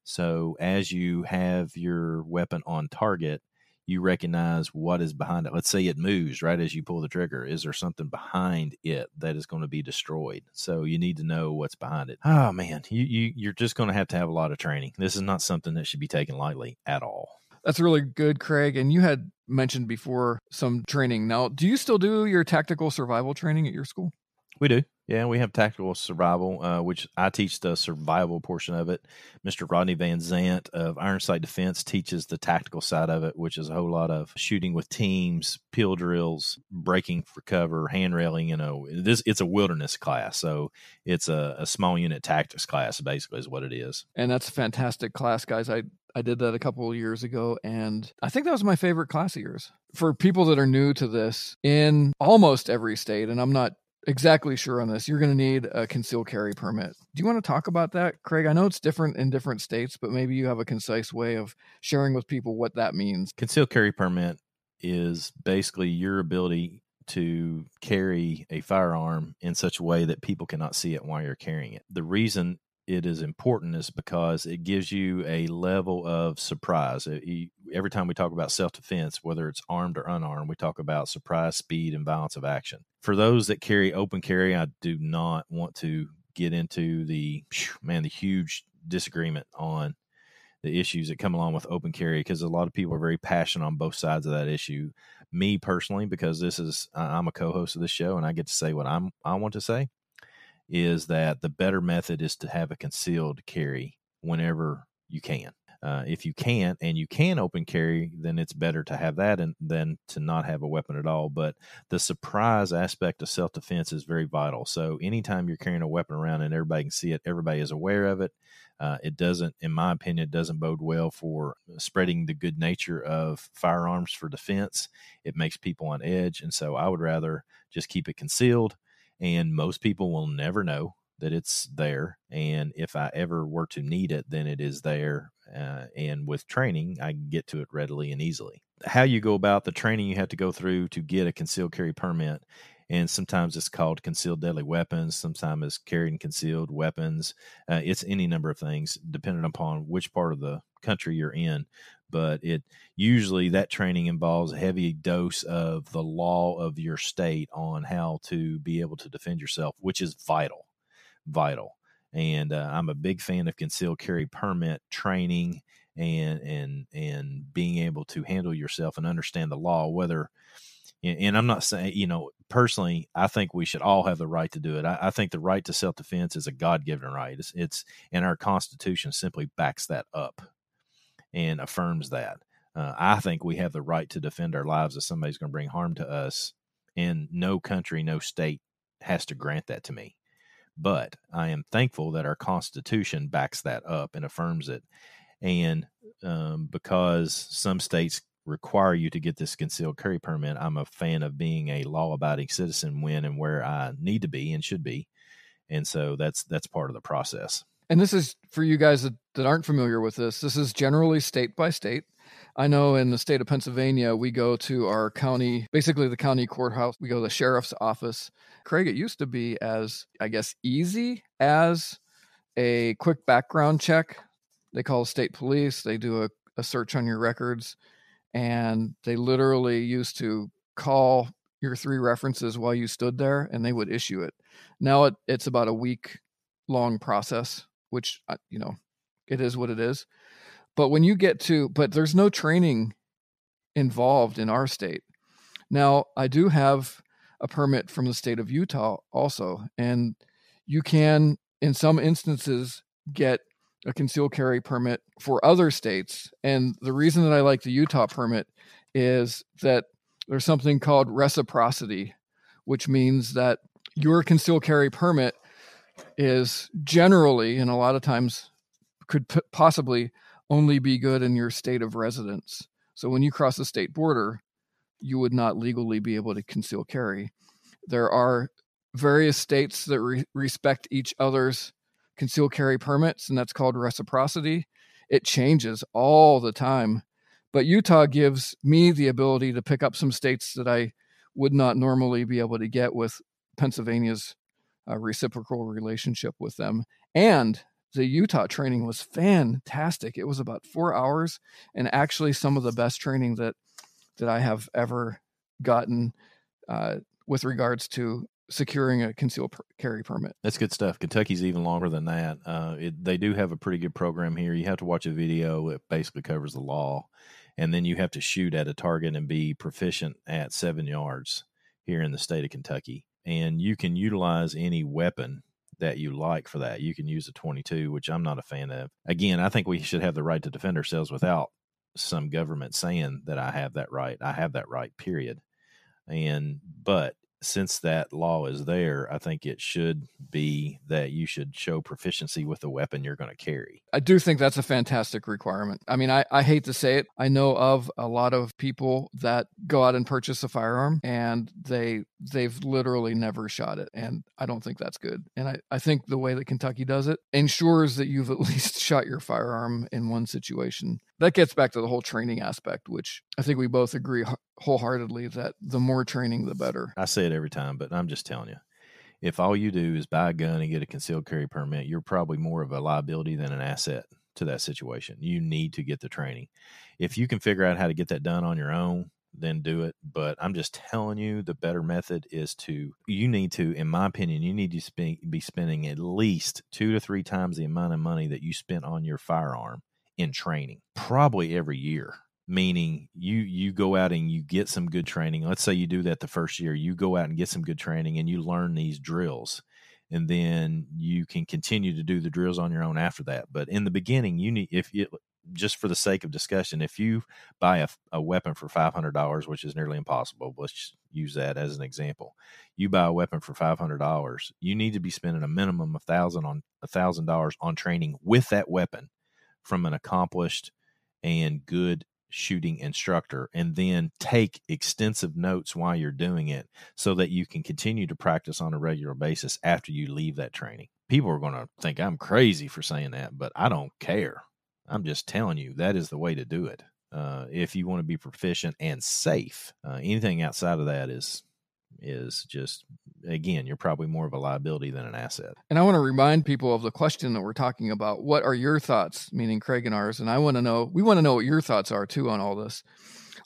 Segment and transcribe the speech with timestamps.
[0.05, 3.43] So as you have your weapon on target,
[3.89, 5.55] you recognize what is behind it.
[5.55, 7.45] Let's say it moves right as you pull the trigger.
[7.45, 10.43] Is there something behind it that is going to be destroyed?
[10.53, 12.19] So you need to know what's behind it.
[12.25, 14.93] Oh man, you, you you're just going to have to have a lot of training.
[14.99, 17.41] This is not something that should be taken lightly at all.
[17.65, 18.77] That's really good, Craig.
[18.77, 21.27] And you had mentioned before some training.
[21.27, 24.13] Now, do you still do your tactical survival training at your school?
[24.61, 24.83] We do.
[25.09, 29.07] Yeah, we have tactical survival, uh, which I teach the survival portion of it.
[29.45, 29.67] Mr.
[29.69, 33.71] Rodney Van Zant of Iron Sight Defense teaches the tactical side of it, which is
[33.71, 38.51] a whole lot of shooting with teams, peel drills, breaking for cover, hand railing.
[38.51, 40.73] You know, this it's a wilderness class, so
[41.07, 44.05] it's a, a small unit tactics class, basically, is what it is.
[44.15, 45.71] And that's a fantastic class, guys.
[45.71, 45.85] I
[46.15, 49.09] I did that a couple of years ago, and I think that was my favorite
[49.09, 49.73] class of yours.
[49.95, 53.73] For people that are new to this, in almost every state, and I'm not
[54.07, 56.95] exactly sure on this, you're going to need a concealed carry permit.
[57.15, 58.47] Do you want to talk about that, Craig?
[58.47, 61.55] I know it's different in different states, but maybe you have a concise way of
[61.81, 63.33] sharing with people what that means.
[63.37, 64.39] Concealed carry permit
[64.81, 70.75] is basically your ability to carry a firearm in such a way that people cannot
[70.75, 71.83] see it while you're carrying it.
[71.91, 77.07] The reason it is important is because it gives you a level of surprise.
[77.07, 80.79] It, every time we talk about self defense, whether it's armed or unarmed, we talk
[80.79, 82.87] about surprise, speed, and violence of action.
[83.03, 87.45] For those that carry open carry, I do not want to get into the
[87.83, 89.95] man the huge disagreement on
[90.63, 93.19] the issues that come along with open carry because a lot of people are very
[93.19, 94.91] passionate on both sides of that issue.
[95.31, 98.55] Me personally, because this is I'm a co-host of this show and I get to
[98.55, 99.91] say what I'm I want to say
[100.69, 105.53] is that the better method is to have a concealed carry whenever you can.
[105.81, 109.39] Uh, if you can't and you can open carry, then it's better to have that
[109.39, 111.29] and than to not have a weapon at all.
[111.29, 111.55] But
[111.89, 114.67] the surprise aspect of self defense is very vital.
[114.67, 118.07] So anytime you're carrying a weapon around and everybody can see it, everybody is aware
[118.07, 118.33] of it.
[118.81, 123.01] Uh, it doesn't, in my opinion, it doesn't bode well for spreading the good nature
[123.03, 124.89] of firearms for defense.
[125.25, 128.77] It makes people on edge, and so I would rather just keep it concealed
[129.21, 132.19] and most people will never know that it's there.
[132.31, 135.33] And if I ever were to need it, then it is there.
[135.55, 138.63] Uh, and with training, I get to it readily and easily.
[138.85, 141.73] How you go about the training you have to go through to get a concealed
[141.73, 142.45] carry permit.
[142.91, 145.17] And sometimes it's called concealed deadly weapons.
[145.17, 147.35] Sometimes it's carrying concealed weapons.
[147.69, 151.67] Uh, it's any number of things, depending upon which part of the country you're in
[152.11, 152.63] but it
[152.97, 158.19] usually that training involves a heavy dose of the law of your state on how
[158.25, 160.67] to be able to defend yourself, which is vital,
[161.27, 161.77] vital.
[162.13, 165.61] And uh, I'm a big fan of concealed carry permit training
[165.97, 169.89] and and and being able to handle yourself and understand the law.
[169.89, 170.31] Whether
[171.03, 174.51] and I'm not saying you know personally, I think we should all have the right
[174.53, 174.85] to do it.
[174.85, 177.39] I, I think the right to self defense is a God given right.
[177.39, 180.43] It's, it's and our Constitution simply backs that up
[181.33, 182.39] and affirms that.
[182.75, 185.53] Uh, I think we have the right to defend our lives if somebody's going to
[185.53, 186.53] bring harm to us,
[186.97, 188.61] and no country, no state
[189.01, 190.17] has to grant that to me.
[190.77, 194.85] But I am thankful that our Constitution backs that up and affirms it.
[195.43, 195.87] And
[196.23, 201.23] um, because some states require you to get this concealed carry permit, I'm a fan
[201.23, 204.83] of being a law abiding citizen when and where I need to be and should
[204.83, 205.09] be.
[205.69, 209.15] And so that's that's part of the process and this is for you guys that,
[209.35, 212.05] that aren't familiar with this this is generally state by state.
[212.57, 216.47] I know in the state of pennsylvania we go to our county basically the county
[216.47, 218.31] courthouse we go to the sheriff's office.
[218.65, 221.99] Craig it used to be as i guess easy as
[222.57, 224.19] a quick background check.
[224.73, 227.77] They call state police they do a, a search on your records
[228.35, 231.29] and they literally used to call
[231.61, 234.33] your three references while you stood there and they would issue it.
[234.79, 236.19] Now it, it's about a week
[236.69, 238.75] long process which uh, you know
[239.27, 240.07] it is what it is
[240.77, 242.95] but when you get to but there's no training
[243.75, 245.03] involved in our state
[245.71, 247.01] now i do have
[247.41, 250.15] a permit from the state of utah also and
[250.67, 253.41] you can in some instances get
[253.87, 256.31] a concealed carry permit for other states.
[256.43, 258.47] And the reason that I like the Utah permit
[258.95, 259.85] is that
[260.27, 262.15] there's something called reciprocity,
[262.65, 263.61] which means that
[263.95, 265.35] your concealed carry permit
[266.17, 268.51] is generally and a lot of times
[269.07, 270.11] could p- possibly
[270.51, 272.67] only be good in your state of residence.
[272.95, 274.41] So when you cross the state border,
[275.01, 277.31] you would not legally be able to conceal carry.
[277.87, 278.49] There are
[278.95, 281.73] various states that re- respect each other's
[282.17, 284.67] conceal carry permits, and that's called reciprocity.
[285.09, 287.03] It changes all the time.
[287.53, 290.93] But Utah gives me the ability to pick up some states that I
[291.35, 293.21] would not normally be able to get with
[293.57, 294.35] Pennsylvania's
[294.89, 296.85] uh, reciprocal relationship with them.
[297.15, 297.61] And
[297.95, 300.19] the Utah training was fantastic.
[300.19, 301.41] It was about four hours,
[301.75, 303.55] and actually some of the best training that
[304.19, 305.21] that I have ever
[305.63, 306.13] gotten
[306.69, 310.35] uh, with regards to securing a concealed carry permit.
[310.43, 310.99] That's good stuff.
[310.99, 312.39] Kentucky's even longer than that.
[312.45, 314.55] Uh, it, they do have a pretty good program here.
[314.55, 315.69] You have to watch a video.
[315.69, 317.07] It basically covers the law,
[317.57, 321.45] and then you have to shoot at a target and be proficient at seven yards
[321.85, 323.05] here in the state of Kentucky.
[323.29, 325.43] And you can utilize any weapon
[325.81, 326.81] that you like for that.
[326.81, 328.89] You can use a 22, which I'm not a fan of.
[329.07, 331.51] Again, I think we should have the right to defend ourselves without
[331.95, 334.17] some government saying that I have that right.
[334.23, 335.41] I have that right, period.
[336.09, 341.55] And, but since that law is there, I think it should be that you should
[341.55, 343.83] show proficiency with the weapon you're going to carry.
[343.93, 345.83] I do think that's a fantastic requirement.
[345.87, 347.07] I mean, I, I hate to say it.
[347.19, 351.53] I know of a lot of people that go out and purchase a firearm and
[351.55, 353.89] they they've literally never shot it.
[353.95, 355.25] And I don't think that's good.
[355.37, 358.81] And I, I think the way that Kentucky does it ensures that you've at least
[358.81, 363.23] shot your firearm in one situation that gets back to the whole training aspect, which
[363.39, 364.25] I think we both agree
[364.61, 366.93] wholeheartedly that the more training, the better.
[366.97, 368.57] I say it every time, but I'm just telling you.
[369.21, 372.01] If all you do is buy a gun and get a concealed carry permit, you're
[372.01, 374.05] probably more of a liability than an asset
[374.37, 375.17] to that situation.
[375.19, 376.47] You need to get the training.
[377.01, 379.83] If you can figure out how to get that done on your own, then do
[379.83, 379.95] it.
[380.03, 384.07] But I'm just telling you, the better method is to, you need to, in my
[384.07, 388.01] opinion, you need to be spending at least two to three times the amount of
[388.01, 389.83] money that you spent on your firearm
[390.17, 392.15] in training, probably every year.
[392.51, 395.43] Meaning you you go out and you get some good training.
[395.43, 396.73] Let's say you do that the first year.
[396.73, 399.61] You go out and get some good training and you learn these drills
[400.11, 403.47] and then you can continue to do the drills on your own after that.
[403.53, 405.07] But in the beginning, you need if you
[405.53, 407.23] just for the sake of discussion, if you
[407.61, 411.57] buy a, a weapon for five hundred dollars, which is nearly impossible, let's use that
[411.57, 412.35] as an example.
[412.77, 415.95] You buy a weapon for five hundred dollars, you need to be spending a minimum
[415.97, 419.11] of thousand on a thousand dollars on training with that weapon
[419.63, 420.73] from an accomplished
[421.23, 427.31] and good shooting instructor and then take extensive notes while you're doing it so that
[427.31, 430.89] you can continue to practice on a regular basis after you leave that training.
[431.09, 434.43] People are going to think I'm crazy for saying that, but I don't care.
[434.89, 436.83] I'm just telling you that is the way to do it.
[437.11, 441.43] Uh, if you want to be proficient and safe, uh, anything outside of that is
[442.01, 442.85] is just
[443.29, 446.45] again you're probably more of a liability than an asset and i want to remind
[446.45, 449.95] people of the question that we're talking about what are your thoughts meaning craig and
[449.95, 452.31] ours and i want to know we want to know what your thoughts are too
[452.31, 452.85] on all this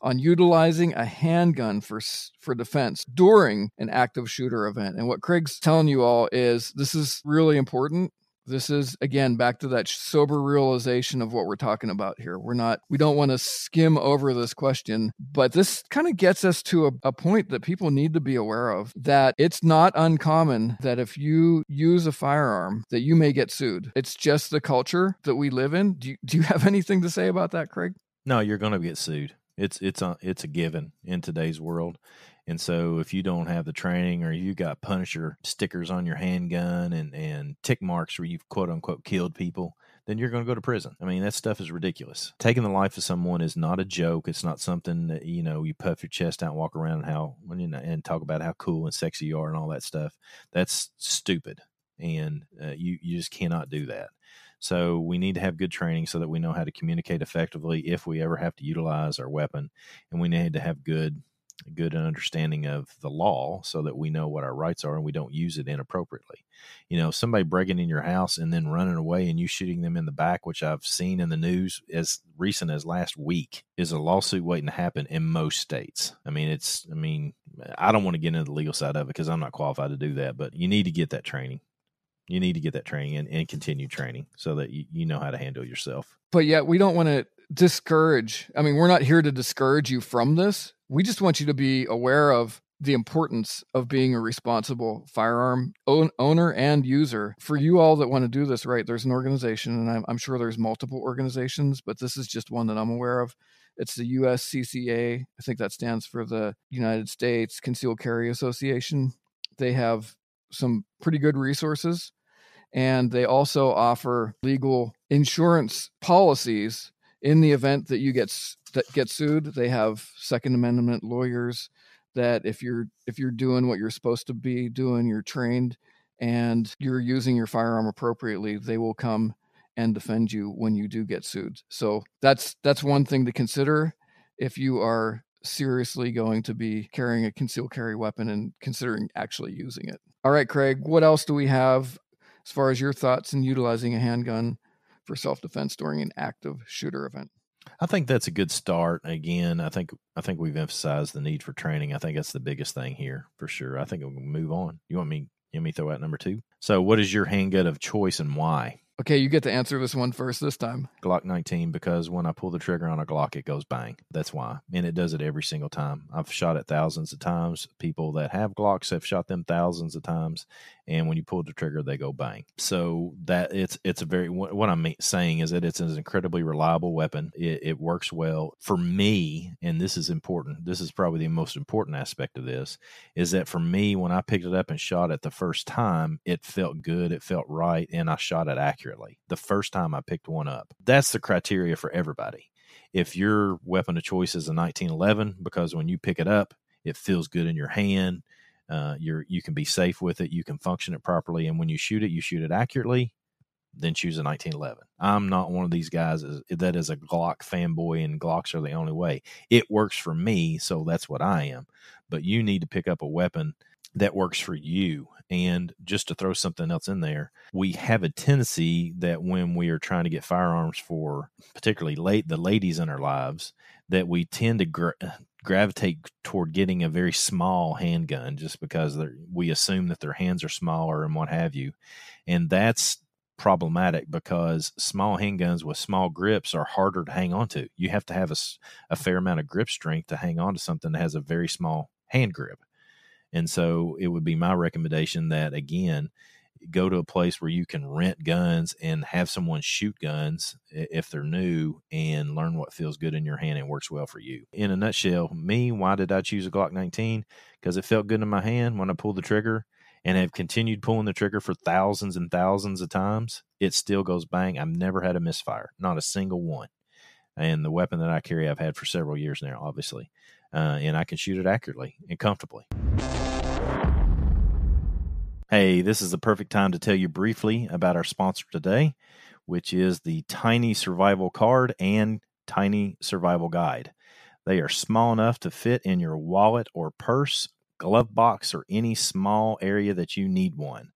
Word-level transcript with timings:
on 0.02 0.18
utilizing 0.18 0.92
a 0.94 1.04
handgun 1.04 1.80
for 1.80 2.00
for 2.38 2.54
defense 2.54 3.04
during 3.04 3.70
an 3.78 3.88
active 3.88 4.30
shooter 4.30 4.66
event 4.66 4.96
and 4.96 5.08
what 5.08 5.22
craig's 5.22 5.58
telling 5.58 5.88
you 5.88 6.02
all 6.02 6.28
is 6.32 6.72
this 6.76 6.94
is 6.94 7.22
really 7.24 7.56
important 7.56 8.12
this 8.46 8.70
is 8.70 8.96
again 9.00 9.36
back 9.36 9.58
to 9.60 9.68
that 9.68 9.88
sober 9.88 10.42
realization 10.42 11.22
of 11.22 11.32
what 11.32 11.46
we're 11.46 11.56
talking 11.56 11.90
about 11.90 12.20
here. 12.20 12.38
We're 12.38 12.54
not 12.54 12.80
we 12.90 12.98
don't 12.98 13.16
want 13.16 13.30
to 13.30 13.38
skim 13.38 13.98
over 13.98 14.34
this 14.34 14.54
question 14.54 15.12
but 15.18 15.52
this 15.52 15.82
kind 15.90 16.08
of 16.08 16.16
gets 16.16 16.44
us 16.44 16.62
to 16.64 16.86
a, 16.86 16.90
a, 17.04 17.12
point 17.12 17.50
that 17.50 17.62
people 17.62 17.90
need 17.90 18.14
to 18.14 18.20
be 18.20 18.34
aware 18.34 18.70
of 18.70 18.92
that 18.96 19.34
it's 19.38 19.62
not 19.62 19.92
uncommon 19.94 20.76
that 20.80 20.98
if 20.98 21.16
you 21.16 21.62
use 21.68 22.06
a 22.06 22.12
firearm 22.12 22.84
that 22.90 23.00
you 23.00 23.14
may 23.14 23.32
get 23.32 23.50
sued. 23.50 23.92
It's 23.94 24.14
just 24.14 24.50
the 24.50 24.60
culture 24.60 25.16
that 25.24 25.36
we 25.36 25.50
live 25.50 25.74
in. 25.74 25.94
Do 25.94 26.10
you, 26.10 26.16
do 26.24 26.36
you 26.38 26.42
have 26.42 26.66
anything 26.72 27.02
to 27.02 27.10
say 27.10 27.28
about 27.28 27.52
that 27.52 27.70
craig? 27.70 27.92
No 28.24 28.40
you're 28.40 28.58
going 28.58 28.72
to 28.72 28.78
get 28.78 28.98
sued 28.98 29.34
it's 29.56 29.80
it's 29.80 30.02
a 30.02 30.16
it's 30.20 30.44
a 30.44 30.48
given 30.48 30.92
in 31.04 31.20
today's 31.20 31.60
world 31.60 31.98
and 32.46 32.60
so 32.60 32.98
if 32.98 33.14
you 33.14 33.22
don't 33.22 33.46
have 33.46 33.64
the 33.64 33.72
training 33.72 34.24
or 34.24 34.32
you 34.32 34.54
got 34.54 34.80
Punisher 34.80 35.38
stickers 35.44 35.90
on 35.90 36.06
your 36.06 36.16
handgun 36.16 36.92
and, 36.92 37.14
and 37.14 37.56
tick 37.62 37.80
marks 37.80 38.18
where 38.18 38.26
you've 38.26 38.48
quote 38.48 38.68
unquote 38.68 39.04
killed 39.04 39.34
people, 39.34 39.76
then 40.06 40.18
you're 40.18 40.30
going 40.30 40.42
to 40.42 40.48
go 40.48 40.54
to 40.54 40.60
prison. 40.60 40.96
I 41.00 41.04
mean, 41.04 41.22
that 41.22 41.34
stuff 41.34 41.60
is 41.60 41.70
ridiculous. 41.70 42.32
Taking 42.40 42.64
the 42.64 42.68
life 42.68 42.96
of 42.96 43.04
someone 43.04 43.40
is 43.40 43.56
not 43.56 43.78
a 43.78 43.84
joke. 43.84 44.26
It's 44.26 44.42
not 44.42 44.58
something 44.58 45.06
that, 45.06 45.24
you 45.24 45.44
know, 45.44 45.62
you 45.62 45.74
puff 45.74 46.02
your 46.02 46.10
chest 46.10 46.42
out 46.42 46.50
and 46.50 46.56
walk 46.56 46.74
around 46.74 47.02
and 47.02 47.06
how, 47.06 47.36
you 47.56 47.68
know, 47.68 47.78
and 47.78 48.04
talk 48.04 48.22
about 48.22 48.42
how 48.42 48.54
cool 48.54 48.86
and 48.86 48.94
sexy 48.94 49.26
you 49.26 49.38
are 49.38 49.48
and 49.48 49.56
all 49.56 49.68
that 49.68 49.84
stuff. 49.84 50.18
That's 50.52 50.90
stupid. 50.98 51.60
And 52.00 52.42
uh, 52.60 52.72
you, 52.76 52.98
you 53.00 53.18
just 53.18 53.30
cannot 53.30 53.70
do 53.70 53.86
that. 53.86 54.08
So 54.62 55.00
we 55.00 55.18
need 55.18 55.34
to 55.34 55.40
have 55.40 55.56
good 55.56 55.72
training 55.72 56.06
so 56.06 56.20
that 56.20 56.28
we 56.28 56.38
know 56.38 56.52
how 56.52 56.62
to 56.62 56.70
communicate 56.70 57.20
effectively 57.20 57.80
if 57.80 58.06
we 58.06 58.22
ever 58.22 58.36
have 58.36 58.54
to 58.56 58.64
utilize 58.64 59.18
our 59.18 59.28
weapon. 59.28 59.70
And 60.12 60.20
we 60.20 60.28
need 60.28 60.52
to 60.52 60.60
have 60.60 60.84
good 60.84 61.20
good 61.74 61.94
understanding 61.94 62.66
of 62.66 62.88
the 63.00 63.10
law 63.10 63.60
so 63.62 63.82
that 63.82 63.96
we 63.96 64.10
know 64.10 64.26
what 64.26 64.42
our 64.42 64.54
rights 64.54 64.84
are 64.84 64.96
and 64.96 65.04
we 65.04 65.12
don't 65.12 65.32
use 65.32 65.58
it 65.58 65.68
inappropriately. 65.68 66.44
You 66.88 66.98
know, 66.98 67.10
somebody 67.10 67.44
breaking 67.44 67.78
in 67.78 67.88
your 67.88 68.02
house 68.02 68.38
and 68.38 68.52
then 68.52 68.68
running 68.68 68.96
away 68.96 69.28
and 69.28 69.38
you 69.38 69.46
shooting 69.46 69.82
them 69.82 69.96
in 69.96 70.04
the 70.04 70.12
back, 70.12 70.44
which 70.44 70.62
I've 70.62 70.84
seen 70.84 71.20
in 71.20 71.28
the 71.28 71.36
news 71.36 71.82
as 71.92 72.20
recent 72.36 72.70
as 72.70 72.86
last 72.86 73.16
week, 73.16 73.64
is 73.76 73.92
a 73.92 73.98
lawsuit 73.98 74.42
waiting 74.42 74.66
to 74.66 74.72
happen 74.72 75.06
in 75.08 75.24
most 75.24 75.60
states. 75.60 76.14
I 76.26 76.30
mean, 76.30 76.48
it's, 76.48 76.86
I 76.90 76.94
mean, 76.94 77.34
I 77.78 77.92
don't 77.92 78.04
want 78.04 78.14
to 78.14 78.20
get 78.20 78.28
into 78.28 78.44
the 78.44 78.52
legal 78.52 78.72
side 78.72 78.96
of 78.96 79.02
it 79.02 79.08
because 79.08 79.28
I'm 79.28 79.40
not 79.40 79.52
qualified 79.52 79.90
to 79.90 79.96
do 79.96 80.14
that, 80.14 80.36
but 80.36 80.54
you 80.56 80.66
need 80.66 80.84
to 80.84 80.90
get 80.90 81.10
that 81.10 81.24
training. 81.24 81.60
You 82.28 82.40
need 82.40 82.54
to 82.54 82.60
get 82.60 82.72
that 82.74 82.84
training 82.84 83.16
and, 83.16 83.28
and 83.28 83.48
continue 83.48 83.88
training 83.88 84.26
so 84.36 84.54
that 84.56 84.70
you, 84.70 84.84
you 84.92 85.06
know 85.06 85.18
how 85.18 85.30
to 85.30 85.38
handle 85.38 85.64
yourself. 85.64 86.16
But 86.30 86.46
yet, 86.46 86.66
we 86.66 86.78
don't 86.78 86.94
want 86.94 87.08
to 87.08 87.26
discourage. 87.52 88.50
I 88.56 88.62
mean, 88.62 88.76
we're 88.76 88.88
not 88.88 89.02
here 89.02 89.20
to 89.20 89.32
discourage 89.32 89.90
you 89.90 90.00
from 90.00 90.36
this 90.36 90.72
we 90.92 91.02
just 91.02 91.22
want 91.22 91.40
you 91.40 91.46
to 91.46 91.54
be 91.54 91.86
aware 91.86 92.30
of 92.30 92.60
the 92.78 92.92
importance 92.92 93.64
of 93.72 93.88
being 93.88 94.14
a 94.14 94.20
responsible 94.20 95.06
firearm 95.08 95.72
own, 95.86 96.10
owner 96.18 96.52
and 96.52 96.84
user. 96.84 97.34
For 97.40 97.56
you 97.56 97.78
all 97.78 97.96
that 97.96 98.10
want 98.10 98.24
to 98.24 98.28
do 98.28 98.44
this 98.44 98.66
right, 98.66 98.86
there's 98.86 99.06
an 99.06 99.10
organization, 99.10 99.72
and 99.72 99.90
I'm, 99.90 100.04
I'm 100.06 100.18
sure 100.18 100.36
there's 100.36 100.58
multiple 100.58 101.00
organizations, 101.00 101.80
but 101.80 101.98
this 101.98 102.18
is 102.18 102.28
just 102.28 102.50
one 102.50 102.66
that 102.66 102.76
I'm 102.76 102.90
aware 102.90 103.20
of. 103.20 103.34
It's 103.78 103.94
the 103.94 104.16
USCCA. 104.16 105.20
I 105.22 105.42
think 105.42 105.58
that 105.58 105.72
stands 105.72 106.04
for 106.04 106.26
the 106.26 106.56
United 106.68 107.08
States 107.08 107.58
Concealed 107.58 107.98
Carry 107.98 108.28
Association. 108.28 109.12
They 109.56 109.72
have 109.72 110.14
some 110.52 110.84
pretty 111.00 111.18
good 111.18 111.36
resources 111.36 112.12
and 112.72 113.10
they 113.10 113.24
also 113.24 113.70
offer 113.70 114.34
legal 114.42 114.94
insurance 115.10 115.90
policies 116.00 116.90
in 117.20 117.40
the 117.40 117.52
event 117.52 117.88
that 117.88 117.98
you 117.98 118.12
get 118.12 118.32
that 118.72 118.90
get 118.92 119.10
sued. 119.10 119.54
They 119.54 119.68
have 119.68 120.08
Second 120.16 120.54
Amendment 120.54 121.04
lawyers 121.04 121.68
that 122.14 122.44
if 122.44 122.62
you're 122.62 122.86
if 123.06 123.18
you're 123.18 123.30
doing 123.30 123.68
what 123.68 123.78
you're 123.78 123.90
supposed 123.90 124.26
to 124.28 124.34
be 124.34 124.68
doing, 124.68 125.06
you're 125.06 125.22
trained 125.22 125.76
and 126.18 126.74
you're 126.78 127.00
using 127.00 127.36
your 127.36 127.46
firearm 127.46 127.86
appropriately, 127.86 128.56
they 128.56 128.78
will 128.78 128.94
come 128.94 129.34
and 129.76 129.94
defend 129.94 130.32
you 130.32 130.50
when 130.50 130.74
you 130.74 130.88
do 130.88 131.04
get 131.04 131.24
sued. 131.24 131.60
So 131.68 132.02
that's 132.20 132.56
that's 132.62 132.82
one 132.82 133.04
thing 133.04 133.26
to 133.26 133.32
consider 133.32 133.94
if 134.38 134.56
you 134.56 134.80
are 134.80 135.24
seriously 135.44 136.12
going 136.12 136.42
to 136.44 136.54
be 136.54 136.88
carrying 136.92 137.24
a 137.24 137.32
concealed 137.32 137.70
carry 137.70 137.96
weapon 137.96 138.28
and 138.28 138.52
considering 138.60 139.08
actually 139.14 139.52
using 139.52 139.88
it. 139.88 140.00
All 140.24 140.32
right, 140.32 140.48
Craig, 140.48 140.80
what 140.82 141.02
else 141.02 141.24
do 141.24 141.34
we 141.34 141.48
have 141.48 141.98
as 142.46 142.52
far 142.52 142.70
as 142.70 142.80
your 142.80 142.92
thoughts 142.92 143.32
in 143.32 143.42
utilizing 143.42 143.94
a 143.94 143.98
handgun 143.98 144.58
for 145.04 145.16
self 145.16 145.40
defense 145.40 145.76
during 145.76 146.00
an 146.00 146.10
active 146.16 146.62
shooter 146.66 147.06
event? 147.06 147.30
I 147.80 147.86
think 147.86 148.06
that's 148.06 148.26
a 148.26 148.32
good 148.32 148.50
start. 148.50 149.02
Again, 149.04 149.60
I 149.60 149.68
think 149.68 149.90
I 150.16 150.20
think 150.20 150.40
we've 150.40 150.56
emphasized 150.56 151.14
the 151.14 151.20
need 151.20 151.42
for 151.42 151.52
training. 151.52 151.94
I 151.94 151.98
think 151.98 152.16
that's 152.16 152.32
the 152.32 152.40
biggest 152.40 152.74
thing 152.74 152.94
here 152.94 153.26
for 153.38 153.48
sure. 153.48 153.78
I 153.78 153.84
think 153.84 154.02
we'll 154.02 154.10
move 154.10 154.52
on. 154.52 154.80
You 154.88 154.98
want 154.98 155.08
me? 155.08 155.26
You 155.52 155.58
want 155.58 155.64
me 155.64 155.72
throw 155.72 155.90
out 155.90 156.00
number 156.00 156.16
two? 156.16 156.40
So, 156.60 156.80
what 156.80 157.00
is 157.00 157.12
your 157.12 157.24
handgun 157.24 157.66
of 157.66 157.78
choice 157.78 158.20
and 158.20 158.36
why? 158.36 158.81
Okay, 159.00 159.16
you 159.16 159.28
get 159.28 159.42
to 159.44 159.50
answer 159.50 159.78
this 159.78 159.94
one 159.94 160.12
first 160.12 160.40
this 160.40 160.56
time. 160.56 160.86
Glock 161.02 161.24
19 161.24 161.72
because 161.72 162.10
when 162.10 162.26
I 162.26 162.32
pull 162.32 162.50
the 162.50 162.58
trigger 162.58 162.86
on 162.86 163.00
a 163.00 163.06
Glock, 163.06 163.34
it 163.36 163.46
goes 163.46 163.64
bang. 163.64 163.96
That's 164.10 164.34
why. 164.34 164.58
And 164.72 164.84
it 164.84 164.94
does 164.94 165.14
it 165.14 165.22
every 165.22 165.42
single 165.42 165.70
time. 165.70 166.08
I've 166.12 166.30
shot 166.30 166.56
it 166.58 166.66
thousands 166.66 167.12
of 167.12 167.18
times. 167.18 167.66
People 167.78 168.12
that 168.12 168.32
have 168.32 168.54
Glocks 168.54 168.90
have 168.90 169.04
shot 169.04 169.28
them 169.28 169.44
thousands 169.44 169.96
of 169.96 170.02
times. 170.02 170.46
And 170.86 171.08
when 171.08 171.16
you 171.16 171.22
pull 171.22 171.42
the 171.42 171.52
trigger, 171.52 171.82
they 171.82 171.96
go 171.96 172.12
bang. 172.12 172.44
So 172.58 173.14
that 173.24 173.54
it's 173.54 173.78
it's 173.84 174.02
a 174.02 174.06
very 174.06 174.28
what 174.28 174.68
I'm 174.68 174.94
saying 175.00 175.38
is 175.38 175.50
that 175.50 175.64
it's 175.64 175.80
an 175.80 175.96
incredibly 175.96 176.42
reliable 176.42 176.92
weapon. 176.92 177.30
It, 177.34 177.60
it 177.62 177.80
works 177.80 178.12
well 178.12 178.54
for 178.60 178.76
me, 178.76 179.54
and 179.62 179.80
this 179.80 179.96
is 179.96 180.10
important. 180.10 180.64
This 180.64 180.80
is 180.80 180.92
probably 180.92 181.20
the 181.20 181.28
most 181.28 181.56
important 181.56 181.96
aspect 181.96 182.36
of 182.36 182.44
this 182.44 182.78
is 183.14 183.30
that 183.30 183.48
for 183.48 183.60
me, 183.60 183.96
when 183.96 184.12
I 184.12 184.20
picked 184.20 184.44
it 184.44 184.54
up 184.54 184.70
and 184.70 184.80
shot 184.80 185.10
it 185.10 185.22
the 185.22 185.30
first 185.30 185.66
time, 185.66 186.20
it 186.24 186.44
felt 186.44 186.82
good, 186.82 187.12
it 187.12 187.22
felt 187.22 187.44
right, 187.48 187.88
and 187.92 188.10
I 188.10 188.16
shot 188.16 188.48
it 188.48 188.58
accurately 188.58 188.82
accurately 188.82 189.18
the 189.28 189.36
first 189.36 189.72
time 189.72 189.94
I 189.94 190.00
picked 190.00 190.28
one 190.28 190.48
up. 190.48 190.74
That's 190.84 191.12
the 191.12 191.20
criteria 191.20 191.76
for 191.76 191.90
everybody. 191.90 192.50
If 192.92 193.16
your 193.16 193.58
weapon 193.64 193.96
of 193.96 194.02
choice 194.02 194.34
is 194.34 194.48
a 194.48 194.54
1911, 194.54 195.36
because 195.42 195.74
when 195.74 195.88
you 195.88 195.98
pick 195.98 196.18
it 196.18 196.28
up, 196.28 196.54
it 196.84 196.96
feels 196.96 197.28
good 197.28 197.46
in 197.46 197.56
your 197.56 197.68
hand. 197.68 198.22
Uh, 198.72 198.96
you're 198.98 199.26
you 199.28 199.42
can 199.42 199.52
be 199.52 199.66
safe 199.66 200.00
with 200.00 200.22
it. 200.22 200.32
You 200.32 200.44
can 200.44 200.56
function 200.56 200.94
it 200.94 201.02
properly, 201.02 201.46
and 201.46 201.58
when 201.58 201.68
you 201.68 201.76
shoot 201.76 202.02
it, 202.02 202.10
you 202.10 202.22
shoot 202.22 202.42
it 202.42 202.50
accurately. 202.50 203.12
Then 203.74 203.92
choose 203.92 204.16
a 204.16 204.22
1911. 204.22 204.84
I'm 204.98 205.28
not 205.28 205.50
one 205.50 205.66
of 205.66 205.70
these 205.70 205.90
guys 205.90 206.24
that 206.48 206.74
is 206.74 206.88
a 206.88 206.96
Glock 206.96 207.40
fanboy, 207.40 208.02
and 208.02 208.18
Glocks 208.18 208.54
are 208.54 208.62
the 208.62 208.72
only 208.72 208.92
way. 208.92 209.20
It 209.50 209.70
works 209.70 209.98
for 209.98 210.14
me, 210.14 210.56
so 210.56 210.84
that's 210.84 211.06
what 211.06 211.20
I 211.20 211.44
am. 211.44 211.66
But 212.08 212.24
you 212.24 212.42
need 212.42 212.62
to 212.62 212.66
pick 212.66 212.88
up 212.88 213.02
a 213.02 213.06
weapon 213.06 213.54
that 213.94 214.16
works 214.16 214.40
for 214.40 214.54
you. 214.54 215.08
And 215.28 215.74
just 215.84 216.08
to 216.08 216.14
throw 216.14 216.32
something 216.32 216.70
else 216.70 216.88
in 216.88 217.00
there, 217.00 217.30
we 217.52 217.72
have 217.72 218.02
a 218.02 218.08
tendency 218.08 218.94
that 218.98 219.22
when 219.22 219.54
we 219.54 219.68
are 219.68 219.78
trying 219.78 220.04
to 220.04 220.10
get 220.10 220.24
firearms 220.24 220.78
for 220.78 221.30
particularly 221.54 221.96
late 221.96 222.28
the 222.28 222.38
ladies 222.38 222.78
in 222.78 222.88
our 222.88 222.98
lives, 222.98 223.52
that 223.90 224.08
we 224.08 224.24
tend 224.24 224.60
to 224.60 224.66
gra- 224.66 224.94
gravitate 225.44 226.10
toward 226.22 226.52
getting 226.52 226.82
a 226.82 226.88
very 226.88 227.12
small 227.12 227.74
handgun 227.74 228.36
just 228.36 228.60
because 228.60 228.98
we 229.32 229.50
assume 229.50 229.88
that 229.88 230.00
their 230.00 230.12
hands 230.12 230.44
are 230.44 230.48
smaller 230.48 231.04
and 231.04 231.14
what 231.14 231.28
have 231.28 231.54
you. 231.54 231.72
And 232.26 232.48
that's 232.48 232.98
problematic 233.36 234.10
because 234.10 234.72
small 234.78 235.18
handguns 235.18 235.64
with 235.64 235.76
small 235.76 236.08
grips 236.08 236.54
are 236.54 236.64
harder 236.64 237.04
to 237.04 237.12
hang 237.12 237.34
on 237.34 237.48
to. 237.48 237.68
You 237.76 237.88
have 237.88 238.06
to 238.06 238.14
have 238.14 238.30
a, 238.30 238.36
a 238.90 238.96
fair 238.96 239.16
amount 239.16 239.40
of 239.40 239.48
grip 239.48 239.68
strength 239.68 240.08
to 240.08 240.16
hang 240.16 240.38
on 240.38 240.54
to 240.54 240.60
something 240.60 240.92
that 240.92 241.00
has 241.00 241.16
a 241.16 241.20
very 241.20 241.48
small 241.48 241.90
hand 242.06 242.34
grip. 242.34 242.60
And 243.32 243.50
so 243.50 243.96
it 243.98 244.08
would 244.08 244.24
be 244.24 244.36
my 244.36 244.52
recommendation 244.52 245.30
that 245.30 245.54
again, 245.54 246.10
go 246.70 246.88
to 246.88 246.98
a 246.98 247.04
place 247.04 247.40
where 247.40 247.50
you 247.50 247.66
can 247.66 247.86
rent 247.86 248.24
guns 248.24 248.74
and 248.80 249.04
have 249.06 249.28
someone 249.28 249.60
shoot 249.60 249.96
guns 250.00 250.56
if 250.70 251.10
they're 251.10 251.22
new 251.22 251.80
and 251.90 252.34
learn 252.34 252.58
what 252.58 252.72
feels 252.72 252.96
good 252.96 253.14
in 253.14 253.24
your 253.24 253.36
hand 253.36 253.58
and 253.58 253.68
works 253.68 253.90
well 253.90 254.06
for 254.06 254.18
you. 254.18 254.44
In 254.52 254.70
a 254.70 254.76
nutshell, 254.76 255.30
me, 255.34 255.72
why 255.72 255.96
did 255.96 256.12
I 256.12 256.20
choose 256.20 256.46
a 256.46 256.50
Glock 256.50 256.72
19? 256.72 257.24
Because 257.60 257.76
it 257.76 257.84
felt 257.84 258.06
good 258.06 258.22
in 258.22 258.28
my 258.28 258.42
hand 258.42 258.78
when 258.78 258.90
I 258.90 258.94
pulled 258.94 259.16
the 259.16 259.22
trigger 259.22 259.64
and 260.04 260.18
have 260.18 260.32
continued 260.32 260.82
pulling 260.82 261.04
the 261.04 261.12
trigger 261.12 261.40
for 261.40 261.54
thousands 261.54 262.16
and 262.16 262.30
thousands 262.30 262.80
of 262.80 262.88
times. 262.88 263.42
It 263.60 263.74
still 263.74 264.02
goes 264.02 264.24
bang. 264.24 264.58
I've 264.58 264.68
never 264.68 265.02
had 265.02 265.16
a 265.16 265.20
misfire, 265.20 265.70
not 265.78 265.98
a 265.98 266.02
single 266.02 266.42
one. 266.42 266.68
And 267.36 267.64
the 267.64 267.70
weapon 267.70 268.00
that 268.00 268.10
I 268.10 268.20
carry, 268.20 268.48
I've 268.48 268.58
had 268.58 268.76
for 268.76 268.84
several 268.84 269.16
years 269.16 269.40
now, 269.42 269.60
obviously 269.62 270.10
uh, 270.52 270.78
and 270.80 270.96
I 270.96 271.04
can 271.04 271.16
shoot 271.16 271.38
it 271.38 271.46
accurately 271.46 271.96
and 272.08 272.18
comfortably. 272.18 272.66
Hey, 275.52 275.82
this 275.82 276.00
is 276.00 276.10
the 276.10 276.16
perfect 276.16 276.50
time 276.50 276.72
to 276.72 276.78
tell 276.78 276.94
you 276.94 277.10
briefly 277.10 277.68
about 277.70 277.94
our 277.94 278.04
sponsor 278.04 278.46
today, 278.50 278.94
which 279.44 279.74
is 279.74 280.00
the 280.00 280.22
Tiny 280.22 280.72
Survival 280.72 281.28
Card 281.28 281.74
and 281.78 282.22
Tiny 282.46 282.96
Survival 283.02 283.50
Guide. 283.50 283.92
They 284.46 284.60
are 284.60 284.70
small 284.70 285.12
enough 285.12 285.38
to 285.40 285.50
fit 285.50 285.82
in 285.84 286.00
your 286.00 286.16
wallet 286.16 286.68
or 286.72 286.90
purse, 286.90 287.50
glove 287.76 288.14
box, 288.14 288.54
or 288.54 288.64
any 288.70 288.94
small 288.94 289.58
area 289.60 289.92
that 289.92 290.16
you 290.16 290.26
need 290.26 290.54
one. 290.54 290.92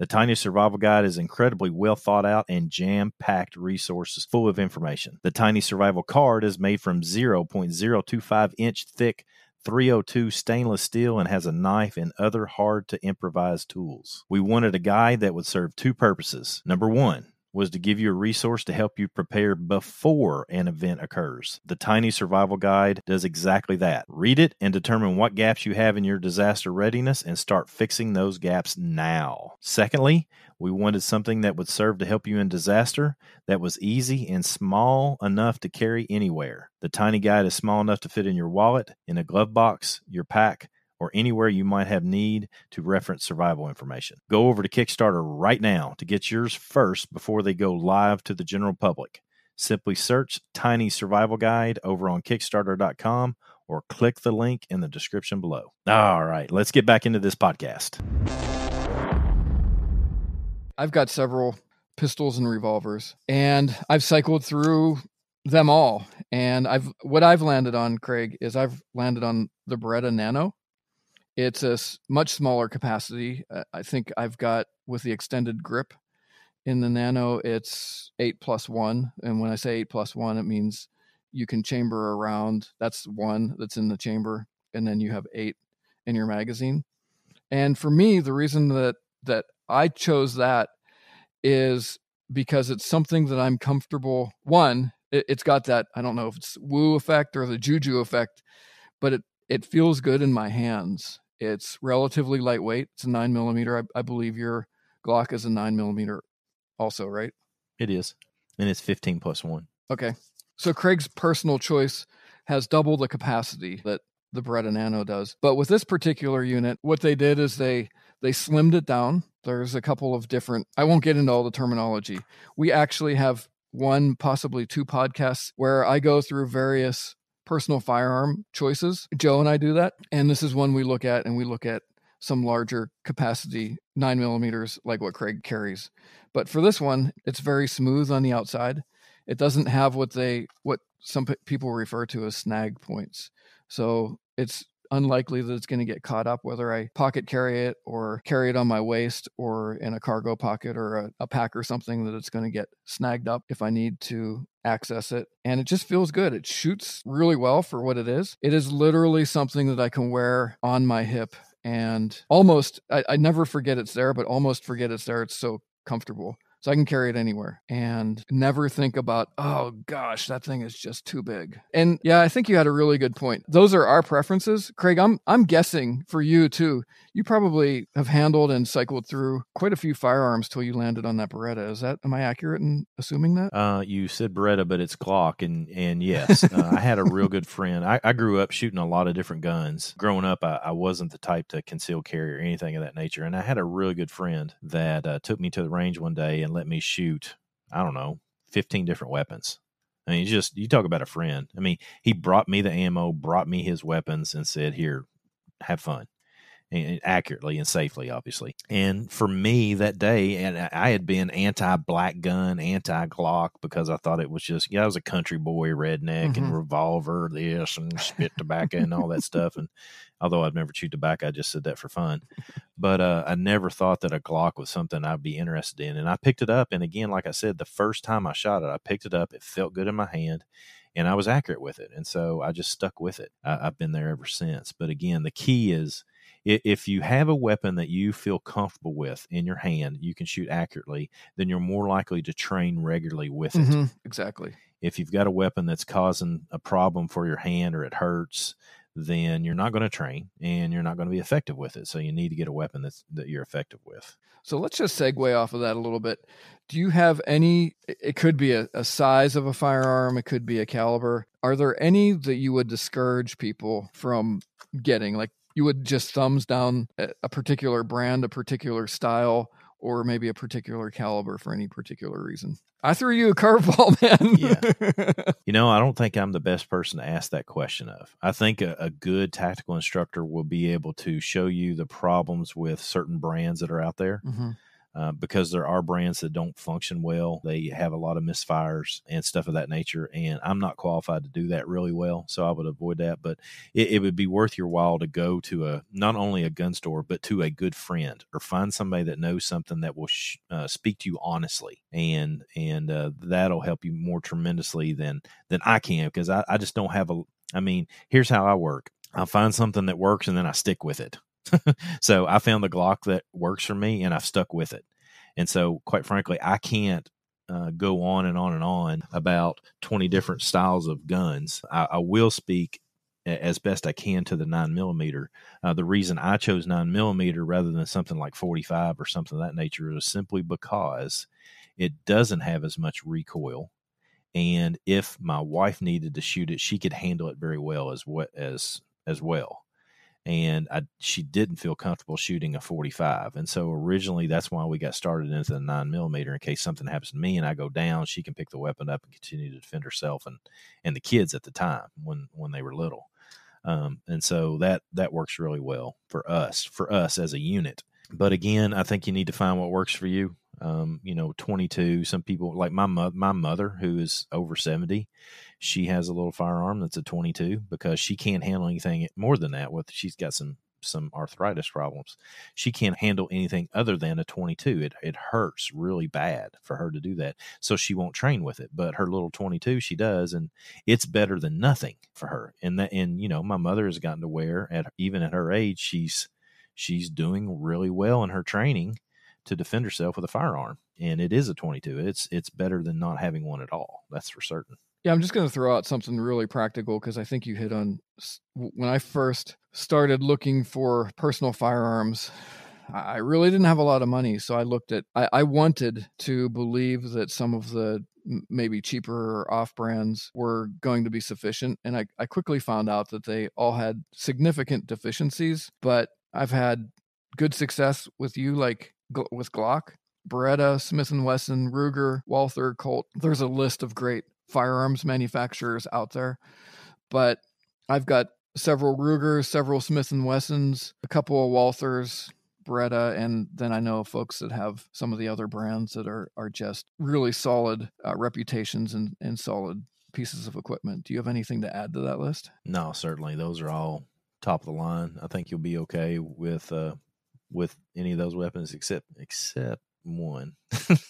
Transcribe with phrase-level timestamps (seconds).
[0.00, 4.58] The Tiny Survival Guide is incredibly well thought out and jam packed resources full of
[4.58, 5.20] information.
[5.22, 9.24] The Tiny Survival Card is made from 0.025 inch thick
[9.64, 14.24] 302 stainless steel and has a knife and other hard to improvise tools.
[14.28, 16.62] We wanted a guide that would serve two purposes.
[16.64, 21.02] Number one, was to give you a resource to help you prepare before an event
[21.02, 21.60] occurs.
[21.64, 24.04] The Tiny Survival Guide does exactly that.
[24.08, 28.12] Read it and determine what gaps you have in your disaster readiness and start fixing
[28.12, 29.54] those gaps now.
[29.60, 34.28] Secondly, we wanted something that would serve to help you in disaster that was easy
[34.28, 36.70] and small enough to carry anywhere.
[36.82, 40.02] The Tiny Guide is small enough to fit in your wallet, in a glove box,
[40.08, 40.68] your pack,
[41.00, 44.18] or anywhere you might have need to reference survival information.
[44.30, 48.34] Go over to Kickstarter right now to get yours first before they go live to
[48.34, 49.22] the general public.
[49.56, 53.36] Simply search Tiny Survival Guide over on Kickstarter.com
[53.66, 55.72] or click the link in the description below.
[55.86, 58.00] All right, let's get back into this podcast.
[60.76, 61.56] I've got several
[61.96, 64.98] pistols and revolvers, and I've cycled through
[65.44, 66.06] them all.
[66.32, 70.54] And I've what I've landed on, Craig, is I've landed on the Beretta Nano.
[71.36, 73.44] It's a much smaller capacity.
[73.50, 75.94] Uh, I think I've got with the extended grip
[76.66, 79.12] in the Nano, it's eight plus one.
[79.22, 80.88] And when I say eight plus one, it means
[81.32, 82.68] you can chamber around.
[82.78, 85.56] That's one that's in the chamber, and then you have eight
[86.06, 86.84] in your magazine.
[87.50, 90.68] And for me, the reason that that I chose that
[91.42, 91.98] is
[92.32, 94.32] because it's something that I'm comfortable.
[94.42, 97.98] One, it, has got that I don't know if it's woo effect or the juju
[97.98, 98.42] effect,
[99.00, 102.88] but it it feels good in my hands It's relatively lightweight.
[102.94, 103.78] It's a nine millimeter.
[103.78, 104.66] I, I believe your
[105.06, 106.22] Glock is a nine millimeter,
[106.78, 107.32] also, right?
[107.78, 108.14] It is,
[108.58, 109.66] and it's 15 plus one.
[109.90, 110.14] Okay.
[110.56, 112.06] So Craig's personal choice
[112.44, 115.36] has double the capacity that the Beretta Nano does.
[115.40, 117.88] But with this particular unit, what they did is they
[118.22, 119.24] they slimmed it down.
[119.44, 122.18] There's a couple of different I won't get into all the terminology.
[122.56, 129.08] We actually have one possibly two podcasts where I go through various personal firearm choices.
[129.16, 129.94] Joe and I do that.
[130.12, 131.82] And this is one we look at and we look at
[132.20, 135.90] some larger capacity nine millimeters like what Craig carries.
[136.32, 138.82] But for this one, it's very smooth on the outside.
[139.26, 143.30] It doesn't have what they what some people refer to as snag points.
[143.68, 147.76] So it's unlikely that it's going to get caught up whether I pocket carry it
[147.84, 151.54] or carry it on my waist or in a cargo pocket or a, a, pack
[151.54, 155.28] or something that it's going to get snagged up if I need to access it.
[155.44, 156.32] And it just feels good.
[156.32, 158.36] It shoots really well for what it is.
[158.42, 163.16] It is literally something that I can wear on my hip and almost, I, I
[163.16, 165.22] never forget it's there, but almost forget it's there.
[165.22, 170.26] It's so comfortable so I can carry it anywhere and never think about, oh gosh,
[170.26, 171.58] that thing is just too big.
[171.72, 173.44] And yeah, I think you had a really good point.
[173.48, 174.70] Those are our preferences.
[174.76, 176.82] Craig, I'm I'm guessing for you too.
[177.14, 181.16] You probably have handled and cycled through quite a few firearms till you landed on
[181.16, 181.70] that Beretta.
[181.70, 183.54] Is that am I accurate in assuming that?
[183.56, 187.28] Uh, you said Beretta, but it's Glock, and and yes, uh, I had a real
[187.28, 187.84] good friend.
[187.84, 189.94] I, I, grew up shooting a lot of different guns.
[189.96, 193.24] Growing up, I, I, wasn't the type to conceal carry or anything of that nature,
[193.24, 196.14] and I had a really good friend that uh, took me to the range one
[196.14, 197.36] day and and let me shoot,
[197.72, 198.18] I don't know,
[198.50, 199.60] 15 different weapons.
[200.06, 201.48] I mean, just you talk about a friend.
[201.56, 205.04] I mean, he brought me the ammo, brought me his weapons, and said, "Here,
[205.60, 206.06] have fun."
[206.72, 208.54] And accurately and safely, obviously.
[208.68, 213.90] And for me that day, and I had been anti black gun, anti Glock because
[213.90, 216.44] I thought it was just, yeah, I was a country boy, redneck, mm-hmm.
[216.44, 219.56] and revolver, this and spit tobacco and all that stuff.
[219.56, 219.68] And
[220.20, 222.22] although I've never chewed tobacco, I just said that for fun.
[222.78, 225.96] But uh, I never thought that a Glock was something I'd be interested in.
[225.96, 226.68] And I picked it up.
[226.70, 229.32] And again, like I said, the first time I shot it, I picked it up.
[229.32, 230.44] It felt good in my hand
[230.94, 231.90] and I was accurate with it.
[231.94, 233.32] And so I just stuck with it.
[233.44, 234.72] I, have been there ever since.
[234.72, 236.04] But again, the key is
[236.44, 240.26] if you have a weapon that you feel comfortable with in your hand, you can
[240.26, 243.68] shoot accurately, then you're more likely to train regularly with it.
[243.68, 244.52] Mm-hmm, exactly.
[244.80, 248.54] If you've got a weapon that's causing a problem for your hand or it hurts,
[248.96, 251.86] then you're not going to train and you're not going to be effective with it.
[251.86, 254.16] So you need to get a weapon that's that you're effective with.
[254.42, 256.26] So let's just segue off of that a little bit.
[256.68, 257.76] Do you have any?
[257.86, 260.16] It could be a, a size of a firearm.
[260.16, 261.26] It could be a caliber.
[261.42, 264.40] Are there any that you would discourage people from
[264.82, 265.14] getting?
[265.14, 266.88] Like you would just thumbs down
[267.22, 272.56] a particular brand, a particular style, or maybe a particular caliber for any particular reason.
[272.82, 274.36] I threw you a curveball, man.
[274.38, 275.32] yeah.
[275.44, 278.16] You know, I don't think I'm the best person to ask that question of.
[278.22, 282.56] I think a, a, good tactical instructor will be able to show you the problems
[282.56, 284.22] with certain brands that are out there.
[284.24, 284.50] Mm-hmm.
[284.92, 287.40] Uh, because there are brands that don't function well.
[287.44, 290.10] They have a lot of misfires and stuff of that nature.
[290.12, 292.24] And I'm not qualified to do that really well.
[292.28, 293.22] So I would avoid that.
[293.22, 293.38] But
[293.72, 296.74] it, it would be worth your while to go to a not only a gun
[296.74, 300.38] store, but to a good friend or find somebody that knows something that will sh-
[300.50, 301.80] uh, speak to you honestly.
[301.92, 306.58] And, and uh, that'll help you more tremendously than, than I can because I, I
[306.58, 307.22] just don't have a,
[307.54, 308.90] I mean, here's how I work.
[309.14, 311.18] I find something that works and then I stick with it.
[312.00, 314.84] so I found the Glock that works for me and I've stuck with it.
[315.36, 317.08] And so, quite frankly, I can't
[317.48, 321.62] uh, go on and on and on about 20 different styles of guns.
[321.70, 322.80] I, I will speak
[323.26, 325.30] as best I can to the nine millimeter.
[325.62, 329.44] Uh, the reason I chose nine millimeter rather than something like 45 or something of
[329.44, 331.26] that nature is simply because
[331.76, 333.70] it doesn't have as much recoil.
[334.34, 338.06] And if my wife needed to shoot it, she could handle it very well as
[338.06, 339.64] what as as well
[340.26, 343.36] and I, she didn't feel comfortable shooting a 45.
[343.36, 346.86] And so originally that's why we got started into the nine millimeter in case something
[346.86, 349.50] happens to me and I go down, she can pick the weapon up and continue
[349.50, 350.38] to defend herself and,
[350.84, 353.08] and the kids at the time when, when they were little.
[353.64, 357.82] Um, and so that, that works really well for us, for us as a unit.
[358.12, 360.36] But again, I think you need to find what works for you.
[360.60, 365.08] Um, you know, 22, some people like my, mo- my mother who is over 70,
[365.60, 369.52] she has a little firearm that's a 22 because she can't handle anything more than
[369.52, 372.16] that with she's got some some arthritis problems.
[372.54, 376.90] She can't handle anything other than a 22 it, it hurts really bad for her
[376.90, 380.32] to do that so she won't train with it but her little 22 she does
[380.32, 380.48] and
[380.86, 382.54] it's better than nothing for her.
[382.62, 385.52] And that and you know my mother has gotten to where at even at her
[385.52, 386.30] age she's
[386.74, 388.98] she's doing really well in her training
[389.44, 392.98] to defend herself with a firearm and it is a 22 it's it's better than
[392.98, 395.86] not having one at all that's for certain yeah, I'm just going to throw out
[395.86, 398.00] something really practical because I think you hit on
[398.54, 402.30] when I first started looking for personal firearms,
[402.92, 404.38] I really didn't have a lot of money.
[404.38, 408.04] So I looked at, I, I wanted to believe that some of the
[408.50, 411.78] maybe cheaper off brands were going to be sufficient.
[411.84, 416.90] And I, I quickly found out that they all had significant deficiencies, but I've had
[417.36, 418.92] good success with you, like
[419.30, 419.94] with Glock,
[420.28, 423.06] Beretta, Smith & Wesson, Ruger, Walther, Colt.
[423.14, 426.38] There's a list of great firearms manufacturers out there.
[427.10, 427.38] But
[427.88, 432.30] I've got several Rugers, several Smith & Wessons, a couple of Walthers,
[432.64, 436.30] Beretta, and then I know folks that have some of the other brands that are
[436.36, 441.04] are just really solid uh, reputations and and solid pieces of equipment.
[441.04, 442.50] Do you have anything to add to that list?
[442.64, 444.06] No, certainly those are all
[444.40, 445.18] top of the line.
[445.22, 446.94] I think you'll be okay with uh,
[447.50, 450.54] with any of those weapons except except one.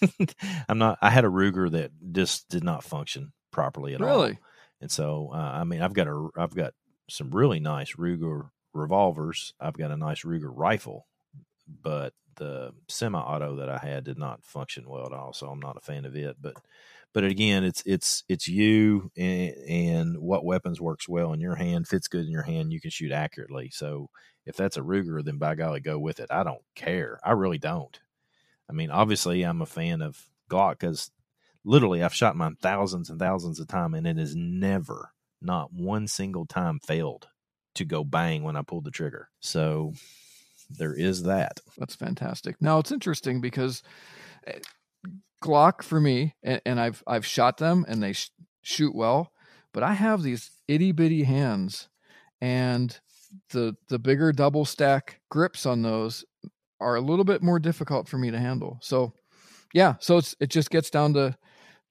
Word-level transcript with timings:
I'm 0.69 0.77
not. 0.77 0.97
I 1.01 1.09
had 1.09 1.25
a 1.25 1.29
Ruger 1.29 1.71
that 1.71 1.91
just 2.11 2.49
did 2.49 2.63
not 2.63 2.83
function 2.83 3.33
properly 3.51 3.93
at 3.93 3.99
really? 3.99 4.11
all. 4.11 4.21
Really, 4.21 4.39
and 4.81 4.91
so 4.91 5.31
uh, 5.33 5.37
I 5.37 5.63
mean, 5.63 5.81
I've 5.81 5.93
got 5.93 6.07
a 6.07 6.29
I've 6.37 6.55
got 6.55 6.73
some 7.09 7.31
really 7.31 7.59
nice 7.59 7.93
Ruger 7.93 8.49
revolvers. 8.73 9.53
I've 9.59 9.77
got 9.77 9.91
a 9.91 9.97
nice 9.97 10.23
Ruger 10.23 10.51
rifle 10.53 11.05
but 11.81 12.13
the 12.35 12.71
semi-auto 12.89 13.57
that 13.57 13.69
I 13.69 13.77
had 13.77 14.03
did 14.03 14.17
not 14.17 14.43
function 14.43 14.89
well 14.89 15.05
at 15.05 15.13
all. 15.13 15.33
So 15.33 15.47
I'm 15.47 15.59
not 15.59 15.77
a 15.77 15.81
fan 15.81 16.05
of 16.05 16.15
it. 16.15 16.37
But 16.41 16.55
but 17.13 17.23
again, 17.23 17.63
it's 17.63 17.83
it's 17.85 18.23
it's 18.29 18.47
you 18.47 19.11
and, 19.17 19.53
and 19.67 20.17
what 20.17 20.45
weapons 20.45 20.79
works 20.79 21.09
well 21.09 21.33
in 21.33 21.41
your 21.41 21.55
hand, 21.55 21.87
fits 21.87 22.07
good 22.07 22.25
in 22.25 22.31
your 22.31 22.43
hand. 22.43 22.71
You 22.71 22.81
can 22.81 22.91
shoot 22.91 23.11
accurately. 23.11 23.69
So 23.71 24.09
if 24.45 24.55
that's 24.55 24.77
a 24.77 24.81
Ruger, 24.81 25.23
then 25.23 25.37
by 25.37 25.55
golly, 25.55 25.81
go 25.81 25.99
with 25.99 26.19
it. 26.19 26.31
I 26.31 26.43
don't 26.43 26.61
care. 26.75 27.19
I 27.23 27.31
really 27.31 27.59
don't. 27.59 27.99
I 28.71 28.73
mean, 28.73 28.89
obviously, 28.89 29.43
I'm 29.43 29.61
a 29.61 29.65
fan 29.65 30.01
of 30.01 30.17
Glock 30.49 30.79
because 30.79 31.11
literally 31.65 32.01
I've 32.01 32.13
shot 32.13 32.37
mine 32.37 32.55
thousands 32.61 33.09
and 33.09 33.19
thousands 33.19 33.59
of 33.59 33.67
times, 33.67 33.97
and 33.97 34.07
it 34.07 34.17
has 34.17 34.33
never, 34.33 35.11
not 35.41 35.73
one 35.73 36.07
single 36.07 36.45
time, 36.45 36.79
failed 36.79 37.27
to 37.75 37.83
go 37.83 38.05
bang 38.05 38.43
when 38.43 38.55
I 38.55 38.61
pulled 38.61 38.85
the 38.85 38.91
trigger. 38.91 39.29
So 39.41 39.93
there 40.69 40.93
is 40.93 41.23
that. 41.23 41.59
That's 41.77 41.95
fantastic. 41.95 42.61
Now 42.61 42.79
it's 42.79 42.93
interesting 42.93 43.41
because 43.41 43.83
eh, 44.47 44.59
Glock 45.43 45.81
for 45.83 45.99
me, 45.99 46.35
and, 46.41 46.61
and 46.65 46.79
I've 46.79 47.03
I've 47.05 47.25
shot 47.25 47.57
them 47.57 47.85
and 47.89 48.01
they 48.01 48.13
sh- 48.13 48.31
shoot 48.61 48.95
well, 48.95 49.33
but 49.73 49.83
I 49.83 49.93
have 49.93 50.23
these 50.23 50.51
itty 50.69 50.93
bitty 50.93 51.23
hands, 51.23 51.89
and 52.39 52.97
the 53.49 53.75
the 53.89 53.99
bigger 53.99 54.31
double 54.31 54.63
stack 54.63 55.19
grips 55.29 55.65
on 55.65 55.81
those 55.81 56.23
are 56.81 56.95
a 56.95 57.01
little 57.01 57.25
bit 57.25 57.41
more 57.41 57.59
difficult 57.59 58.09
for 58.09 58.17
me 58.17 58.31
to 58.31 58.39
handle. 58.39 58.77
So, 58.81 59.13
yeah, 59.73 59.95
so 59.99 60.17
it's 60.17 60.35
it 60.39 60.49
just 60.49 60.69
gets 60.69 60.89
down 60.89 61.13
to 61.13 61.37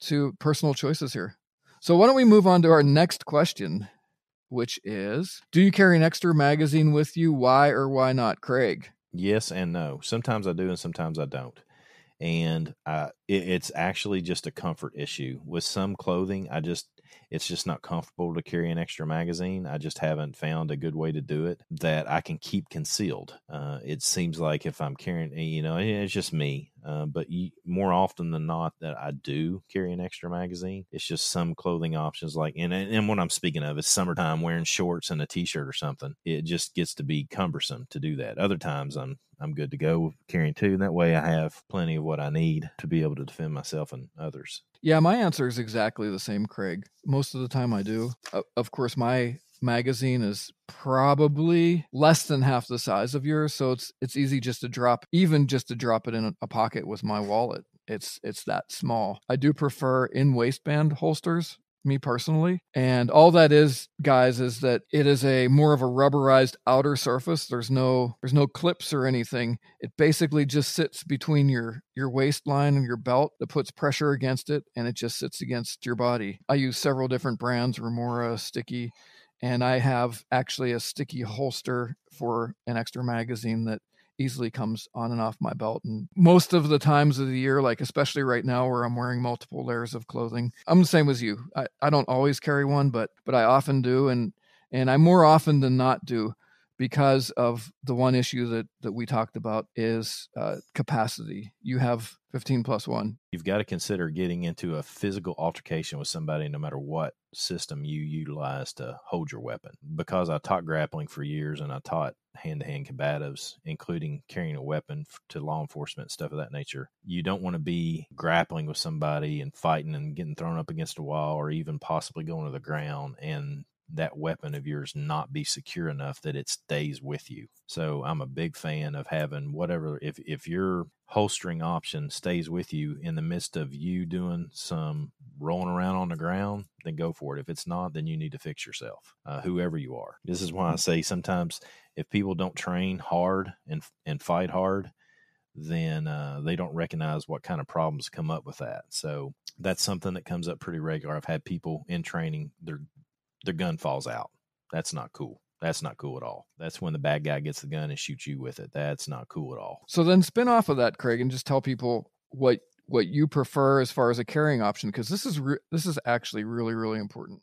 to 0.01 0.35
personal 0.39 0.75
choices 0.75 1.13
here. 1.13 1.37
So 1.81 1.97
why 1.97 2.07
don't 2.07 2.17
we 2.17 2.25
move 2.25 2.47
on 2.47 2.61
to 2.63 2.71
our 2.71 2.83
next 2.83 3.25
question? 3.25 3.89
which 4.51 4.79
is 4.85 5.41
Do 5.53 5.63
you 5.63 5.71
carry 5.73 5.97
an 5.97 6.03
extra 6.03 6.35
magazine 6.35 6.93
with 6.93 7.17
you? 7.17 7.33
Why 7.33 7.71
or 7.71 7.89
why 7.89 8.13
not, 8.13 8.41
Craig? 8.43 8.91
Yes 9.13 9.51
and 9.51 9.73
no. 9.73 10.01
Sometimes 10.03 10.47
I 10.47 10.53
do, 10.53 10.69
and 10.69 10.79
sometimes 10.79 11.19
I 11.19 11.25
don't. 11.25 11.59
And 12.21 12.75
uh, 12.85 13.09
it, 13.27 13.49
it's 13.49 13.73
actually 13.75 14.21
just 14.21 14.47
a 14.47 14.51
comfort 14.51 14.93
issue. 14.97 15.41
With 15.47 15.65
some 15.65 15.97
clothing, 15.97 16.49
I 16.51 16.61
just 16.61 16.89
it's 17.31 17.47
just 17.47 17.67
not 17.67 17.83
comfortable 17.83 18.35
to 18.35 18.43
carry 18.43 18.71
an 18.71 18.79
extra 18.79 19.07
magazine. 19.07 19.67
I 19.67 19.79
just 19.79 19.99
haven't 19.99 20.37
found 20.37 20.71
a 20.71 20.77
good 20.77 20.95
way 20.95 21.13
to 21.13 21.21
do 21.21 21.47
it 21.47 21.61
that 21.71 22.11
I 22.11 22.21
can 22.21 22.39
keep 22.39 22.69
concealed. 22.69 23.39
Uh, 23.49 23.79
it 23.85 24.03
seems 24.03 24.41
like 24.41 24.67
if 24.67 24.81
I'm 24.81 24.97
carrying, 24.97 25.33
eh, 25.33 25.43
you 25.43 25.63
know, 25.63 25.77
it's 25.77 26.13
just 26.13 26.33
me. 26.33 26.73
Uh, 26.85 27.07
but 27.07 27.31
you, 27.31 27.51
more 27.65 27.93
often 27.93 28.31
than 28.31 28.47
not, 28.47 28.73
that 28.81 28.97
I 28.99 29.11
do 29.11 29.63
carry 29.71 29.93
an 29.93 30.01
extra 30.01 30.31
magazine. 30.31 30.87
It's 30.91 31.07
just 31.07 31.31
some 31.31 31.55
clothing 31.55 31.95
options, 31.95 32.35
like 32.35 32.55
and 32.57 32.73
and 32.73 33.07
what 33.07 33.19
I'm 33.19 33.29
speaking 33.29 33.63
of 33.63 33.79
is 33.79 33.87
summertime 33.87 34.41
wearing 34.41 34.65
shorts 34.65 35.11
and 35.11 35.21
a 35.21 35.27
t-shirt 35.27 35.69
or 35.69 35.75
something. 35.75 36.15
It 36.25 36.47
just 36.47 36.75
gets 36.75 36.95
to 36.95 37.03
be 37.03 37.27
cumbersome 37.31 37.87
to 37.91 38.01
do 38.01 38.17
that. 38.17 38.39
Other 38.39 38.57
times 38.57 38.97
I'm 38.97 39.19
I'm 39.41 39.55
good 39.55 39.71
to 39.71 39.77
go 39.77 40.13
carrying 40.29 40.55
two. 40.55 40.75
And 40.75 40.83
that 40.83 40.93
way 40.93 41.17
I 41.17 41.27
have 41.27 41.63
plenty 41.69 41.97
of 41.97 42.05
what 42.05 42.21
I 42.21 42.31
need 42.31 42.71
to 42.79 42.87
be 42.87 43.03
able 43.03 43.17
to 43.17 43.25
defend 43.25 43.55
myself 43.55 43.93
and 43.93 44.09
others. 44.19 44.63
Yeah, 44.83 45.01
my 45.01 45.17
answer 45.17 45.47
is 45.47 45.59
exactly 45.59 46.11
the 46.11 46.19
same, 46.19 46.47
Craig. 46.47 46.85
Most 47.05 47.20
of 47.35 47.41
the 47.41 47.49
time 47.49 47.73
I 47.73 47.83
do. 47.83 48.13
Of 48.57 48.71
course, 48.71 48.97
my 48.97 49.39
magazine 49.63 50.23
is 50.23 50.51
probably 50.67 51.87
less 51.93 52.25
than 52.25 52.43
half 52.43 52.67
the 52.67 52.79
size 52.79 53.15
of 53.15 53.27
yours, 53.27 53.55
so 53.55 53.73
it's 53.73 53.93
it's 54.01 54.17
easy 54.17 54.41
just 54.41 54.61
to 54.63 54.69
drop 54.69 55.07
even 55.13 55.47
just 55.47 55.69
to 55.69 55.77
drop 55.77 56.09
it 56.09 56.15
in 56.15 56.35
a 56.41 56.47
pocket 56.47 56.87
with 56.87 57.05
my 57.05 57.21
wallet. 57.21 57.65
It's 57.87 58.21
it's 58.23 58.45
that 58.45 58.71
small. 58.71 59.21
I 59.29 59.37
do 59.37 59.53
prefer 59.53 60.07
in 60.07 60.35
waistband 60.35 60.95
holsters 60.95 61.59
me 61.85 61.99
personally. 61.99 62.63
And 62.75 63.11
all 63.11 63.31
that 63.33 63.53
is, 63.53 63.89
guys, 64.03 64.41
is 64.41 64.61
that 64.61 64.83
it 64.93 65.07
is 65.07 65.25
a 65.25 65.49
more 65.49 65.73
of 65.73 65.83
a 65.83 65.87
rubberized 65.87 66.57
outer 66.67 66.97
surface. 66.97 67.47
There's 67.47 67.71
no 67.71 68.17
there's 68.23 68.35
no 68.35 68.47
clips 68.47 68.93
or 68.93 69.07
anything. 69.07 69.59
It 69.81 69.93
basically 69.97 70.47
just 70.47 70.75
sits 70.75 71.05
between 71.05 71.49
your 71.49 71.83
your 71.97 72.11
waistline 72.11 72.77
and 72.77 72.85
your 72.85 72.97
belt 72.97 73.33
that 73.41 73.49
puts 73.49 73.71
pressure 73.71 74.13
against 74.13 74.51
it 74.51 74.65
and 74.77 74.87
it 74.87 74.95
just 74.95 75.19
sits 75.19 75.41
against 75.41 75.85
your 75.87 75.97
body. 75.97 76.41
I 76.49 76.55
use 76.55 76.79
several 76.79 77.09
different 77.09 77.39
brands, 77.39 77.79
Remora, 77.79 78.37
Sticky, 78.39 78.91
and 79.43 79.65
I 79.65 79.79
have 79.79 80.25
actually 80.31 80.73
a 80.73 80.81
sticky 80.81 81.23
holster 81.23 81.97
for 82.13 82.55
an 82.67 82.77
extra 82.77 83.03
magazine 83.03 83.65
that 83.65 83.81
easily 84.21 84.51
comes 84.51 84.87
on 84.95 85.11
and 85.11 85.21
off 85.21 85.37
my 85.41 85.53
belt. 85.53 85.83
And 85.85 86.09
most 86.17 86.53
of 86.53 86.69
the 86.69 86.79
times 86.79 87.19
of 87.19 87.27
the 87.27 87.39
year, 87.39 87.63
like 87.63 87.81
especially 87.81 88.23
right 88.23 88.45
now 88.45 88.69
where 88.69 88.85
I'm 88.85 88.97
wearing 88.97 89.23
multiple 89.23 89.65
layers 89.65 89.95
of 89.95 90.07
clothing, 90.07 90.53
I'm 90.67 90.81
the 90.81 90.87
same 90.87 91.09
as 91.09 91.23
you. 91.23 91.39
I, 91.57 91.67
I 91.81 91.91
don't 91.91 92.09
always 92.09 92.39
carry 92.39 92.65
one, 92.65 92.91
but 92.91 93.11
but 93.25 93.35
I 93.35 93.45
often 93.45 93.83
do 93.83 94.09
and 94.09 94.33
and 94.73 94.91
I 94.91 94.99
more 94.99 95.25
often 95.25 95.61
than 95.61 95.77
not 95.77 96.05
do 96.05 96.35
because 96.81 97.29
of 97.33 97.71
the 97.85 97.95
one 97.95 98.15
issue 98.15 98.47
that 98.47 98.67
that 98.81 98.93
we 98.93 99.05
talked 99.05 99.37
about 99.37 99.67
is 99.77 100.31
uh, 100.35 100.57
capacity. 100.75 101.53
You 101.61 101.77
have 101.77 102.17
15 102.33 102.63
plus 102.63 102.89
one. 102.89 103.19
You've 103.33 103.45
got 103.45 103.59
to 103.59 103.65
consider 103.65 104.09
getting 104.09 104.45
into 104.45 104.77
a 104.77 104.83
physical 104.83 105.35
altercation 105.37 105.99
with 105.99 106.09
somebody, 106.09 106.49
no 106.49 106.59
matter 106.59 106.79
what 106.79 107.13
system 107.35 107.85
you 107.85 108.01
utilize 108.01 108.73
to 108.75 108.99
hold 109.05 109.31
your 109.31 109.43
weapon. 109.43 109.73
Because 109.95 110.31
I 110.31 110.39
taught 110.39 110.65
grappling 110.65 111.09
for 111.09 111.23
years 111.23 111.61
and 111.61 111.71
I 111.71 111.81
taught 111.85 112.15
hand 112.35 112.61
to 112.61 112.67
hand 112.67 112.87
combatives, 112.87 113.57
including 113.67 114.23
carrying 114.29 114.57
a 114.57 114.63
weapon 114.63 115.05
to 115.29 115.41
law 115.41 115.61
enforcement, 115.61 116.11
stuff 116.11 116.33
of 116.33 116.39
that 116.39 116.53
nature. 116.53 116.89
You 117.05 117.23
don't 117.23 117.43
want 117.43 117.55
to 117.55 117.61
be 117.61 118.07
grappling 118.15 118.65
with 118.65 118.79
somebody 118.79 119.43
and 119.43 119.55
fighting 119.55 119.95
and 119.95 120.17
getting 120.17 120.35
thrown 120.35 120.59
up 120.59 120.71
against 120.71 120.99
a 120.99 121.03
wall 121.03 121.37
or 121.37 121.51
even 121.51 121.79
possibly 121.79 122.25
going 122.25 122.47
to 122.47 122.53
the 122.53 122.59
ground 122.59 123.17
and 123.21 123.65
that 123.95 124.17
weapon 124.17 124.55
of 124.55 124.67
yours 124.67 124.93
not 124.95 125.33
be 125.33 125.45
secure 125.45 125.89
enough 125.89 126.21
that 126.23 126.37
it 126.37 126.49
stays 126.49 127.03
with 127.03 127.31
you. 127.31 127.47
So 127.67 128.05
I'm 128.05 128.21
a 128.21 128.27
big 128.27 128.57
fan 128.57 128.95
of 128.95 129.07
having 129.09 129.53
whatever 129.53 129.99
if 130.03 130.19
if 130.21 130.47
your 130.47 130.87
holstering 131.07 131.61
option 131.61 132.09
stays 132.09 132.49
with 132.49 132.73
you 132.73 132.97
in 133.03 133.17
the 133.17 133.23
midst 133.23 133.57
of 133.57 133.75
you 133.75 134.07
doing 134.07 134.49
some 134.53 135.11
rolling 135.41 135.69
around 135.69 135.97
on 135.97 136.09
the 136.09 136.17
ground, 136.17 136.67
then 136.85 136.95
go 136.95 137.13
for 137.13 137.37
it. 137.37 137.41
If 137.41 137.49
it's 137.49 137.67
not, 137.67 137.93
then 137.93 138.07
you 138.07 138.17
need 138.17 138.33
to 138.33 138.39
fix 138.39 138.65
yourself, 138.65 139.15
uh, 139.27 139.41
whoever 139.41 139.77
you 139.77 139.97
are. 139.97 140.19
This 140.25 140.41
is 140.41 140.53
why 140.53 140.67
I 140.67 140.69
mm-hmm. 140.71 140.77
say 140.77 141.03
sometimes 141.03 141.61
if 141.97 142.09
people 142.11 142.35
don't 142.35 142.55
train 142.55 142.99
hard 142.99 143.53
and 143.67 143.83
and 144.07 144.23
fight 144.23 144.51
hard, 144.51 144.91
then 145.55 146.07
uh, 146.07 146.41
they 146.45 146.57
don't 146.57 146.75
recognize 146.75 147.27
what 147.27 147.43
kind 147.43 147.61
of 147.61 147.67
problems 147.67 148.09
come 148.09 148.31
up 148.31 148.47
with 148.47 148.59
that. 148.59 148.85
So 148.91 149.35
that's 149.59 149.83
something 149.83 150.15
that 150.15 150.25
comes 150.25 150.49
up 150.49 150.61
pretty 150.61 150.79
regular. 150.79 151.17
I've 151.17 151.25
had 151.25 151.45
people 151.45 151.85
in 151.89 152.03
training 152.03 152.53
their 152.63 152.81
their 153.45 153.55
gun 153.55 153.77
falls 153.77 154.07
out. 154.07 154.31
That's 154.73 154.93
not 154.93 155.13
cool. 155.13 155.41
That's 155.61 155.83
not 155.83 155.99
cool 155.99 156.17
at 156.17 156.23
all. 156.23 156.47
That's 156.59 156.81
when 156.81 156.93
the 156.93 156.99
bad 156.99 157.23
guy 157.23 157.41
gets 157.41 157.61
the 157.61 157.67
gun 157.67 157.91
and 157.91 157.99
shoots 157.99 158.27
you 158.27 158.41
with 158.41 158.61
it. 158.61 158.71
That's 158.73 159.09
not 159.09 159.29
cool 159.29 159.55
at 159.55 159.61
all. 159.61 159.83
So 159.89 160.03
then 160.03 160.23
spin 160.23 160.49
off 160.49 160.69
of 160.69 160.79
that, 160.79 160.97
Craig, 160.97 161.21
and 161.21 161.31
just 161.31 161.47
tell 161.47 161.61
people 161.61 162.11
what 162.31 162.61
what 162.87 163.07
you 163.07 163.29
prefer 163.29 163.81
as 163.81 163.93
far 163.93 164.11
as 164.11 164.19
a 164.19 164.25
carrying 164.25 164.63
option 164.63 164.89
because 164.89 165.09
this 165.09 165.25
is 165.25 165.39
re- 165.39 165.59
this 165.71 165.87
is 165.87 165.99
actually 166.05 166.45
really 166.45 166.75
really 166.75 166.99
important. 166.99 167.43